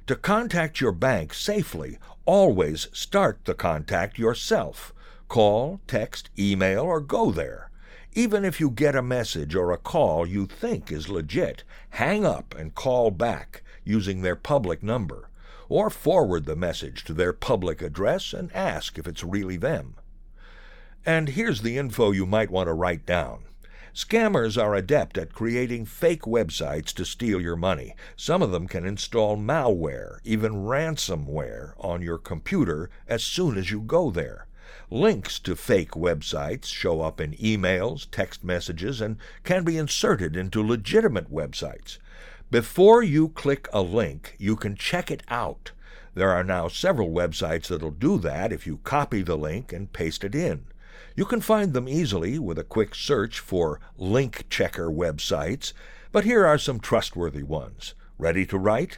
To 0.07 0.15
contact 0.15 0.81
your 0.81 0.91
bank 0.91 1.33
safely, 1.33 1.97
always 2.25 2.87
start 2.91 3.45
the 3.45 3.53
contact 3.53 4.17
yourself. 4.17 4.93
Call, 5.27 5.79
text, 5.87 6.29
email, 6.37 6.81
or 6.81 6.99
go 6.99 7.31
there. 7.31 7.69
Even 8.13 8.43
if 8.43 8.59
you 8.59 8.69
get 8.69 8.95
a 8.95 9.01
message 9.01 9.55
or 9.55 9.71
a 9.71 9.77
call 9.77 10.27
you 10.27 10.45
think 10.45 10.91
is 10.91 11.07
legit, 11.07 11.63
hang 11.91 12.25
up 12.25 12.53
and 12.57 12.75
call 12.75 13.09
back 13.09 13.63
using 13.85 14.21
their 14.21 14.35
public 14.35 14.83
number, 14.83 15.29
or 15.69 15.89
forward 15.89 16.45
the 16.45 16.55
message 16.55 17.05
to 17.05 17.13
their 17.13 17.31
public 17.31 17.81
address 17.81 18.33
and 18.33 18.53
ask 18.53 18.97
if 18.97 19.07
it's 19.07 19.23
really 19.23 19.55
them. 19.55 19.95
And 21.05 21.29
here's 21.29 21.61
the 21.61 21.77
info 21.77 22.11
you 22.11 22.25
might 22.25 22.51
want 22.51 22.67
to 22.67 22.73
write 22.73 23.05
down. 23.05 23.45
Scammers 23.93 24.61
are 24.61 24.73
adept 24.73 25.17
at 25.17 25.33
creating 25.33 25.85
fake 25.85 26.21
websites 26.21 26.93
to 26.93 27.03
steal 27.03 27.41
your 27.41 27.57
money. 27.57 27.93
Some 28.15 28.41
of 28.41 28.51
them 28.51 28.67
can 28.67 28.85
install 28.85 29.35
malware, 29.35 30.19
even 30.23 30.53
ransomware, 30.53 31.73
on 31.77 32.01
your 32.01 32.17
computer 32.17 32.89
as 33.07 33.21
soon 33.21 33.57
as 33.57 33.69
you 33.69 33.81
go 33.81 34.09
there. 34.09 34.47
Links 34.89 35.39
to 35.39 35.57
fake 35.57 35.91
websites 35.91 36.67
show 36.67 37.01
up 37.01 37.19
in 37.19 37.33
emails, 37.33 38.07
text 38.09 38.45
messages, 38.45 39.01
and 39.01 39.17
can 39.43 39.65
be 39.65 39.77
inserted 39.77 40.37
into 40.37 40.65
legitimate 40.65 41.29
websites. 41.29 41.97
Before 42.49 43.03
you 43.03 43.29
click 43.29 43.67
a 43.73 43.81
link, 43.81 44.35
you 44.39 44.55
can 44.55 44.75
check 44.75 45.11
it 45.11 45.23
out. 45.27 45.71
There 46.13 46.31
are 46.31 46.43
now 46.43 46.69
several 46.69 47.09
websites 47.09 47.67
that'll 47.67 47.91
do 47.91 48.17
that 48.19 48.53
if 48.53 48.65
you 48.65 48.77
copy 48.77 49.21
the 49.21 49.37
link 49.37 49.73
and 49.73 49.91
paste 49.91 50.23
it 50.23 50.35
in. 50.35 50.65
You 51.15 51.25
can 51.25 51.41
find 51.41 51.73
them 51.73 51.89
easily 51.89 52.39
with 52.39 52.57
a 52.57 52.63
quick 52.63 52.95
search 52.95 53.39
for 53.39 53.79
link 53.97 54.45
checker 54.49 54.89
websites, 54.89 55.73
but 56.11 56.23
here 56.23 56.43
are 56.45 56.57
some 56.57 56.79
trustworthy 56.79 57.43
ones. 57.43 57.93
Ready 58.17 58.47
to 58.47 58.57
write? 58.57 58.97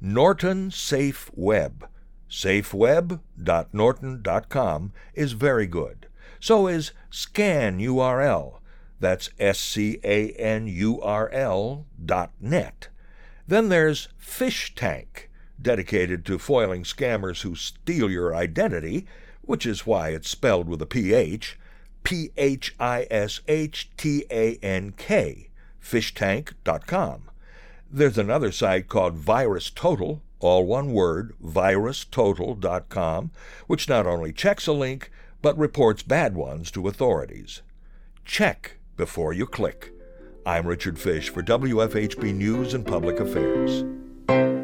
Norton 0.00 0.70
Safe 0.70 1.30
Web. 1.34 1.88
Safeweb.norton.com 2.30 4.92
is 5.14 5.32
very 5.32 5.66
good. 5.66 6.06
So 6.38 6.68
is 6.68 6.92
ScanURL. 7.10 8.60
That's 9.00 9.30
S 9.38 9.58
C 9.58 9.98
A 10.04 10.30
N 10.32 10.66
U 10.66 11.00
R 11.00 11.30
L 11.30 11.86
dot 12.02 12.32
net. 12.40 12.88
Then 13.48 13.68
there's 13.68 14.08
PhishTank, 14.22 15.26
dedicated 15.60 16.24
to 16.26 16.38
foiling 16.38 16.84
scammers 16.84 17.42
who 17.42 17.56
steal 17.56 18.08
your 18.10 18.34
identity, 18.34 19.06
which 19.50 19.66
is 19.66 19.84
why 19.84 20.10
it's 20.10 20.30
spelled 20.30 20.68
with 20.68 20.80
a 20.80 20.86
PH, 20.86 21.58
P 22.04 22.30
H 22.36 22.72
I 22.78 23.08
S 23.10 23.40
H 23.48 23.90
T 23.96 24.24
A 24.30 24.54
N 24.62 24.92
K, 24.96 25.48
phishtank.com. 25.82 27.22
There's 27.90 28.16
another 28.16 28.52
site 28.52 28.86
called 28.86 29.18
VirusTotal, 29.18 30.20
all 30.38 30.66
one 30.66 30.92
word, 30.92 31.34
virustotal.com, 31.44 33.32
which 33.66 33.88
not 33.88 34.06
only 34.06 34.32
checks 34.32 34.68
a 34.68 34.72
link, 34.72 35.10
but 35.42 35.58
reports 35.58 36.04
bad 36.04 36.36
ones 36.36 36.70
to 36.70 36.86
authorities. 36.86 37.62
Check 38.24 38.76
before 38.96 39.32
you 39.32 39.46
click. 39.46 39.92
I'm 40.46 40.68
Richard 40.68 40.96
Fish 40.96 41.28
for 41.28 41.42
WFHB 41.42 42.36
News 42.36 42.72
and 42.72 42.86
Public 42.86 43.18
Affairs. 43.18 43.82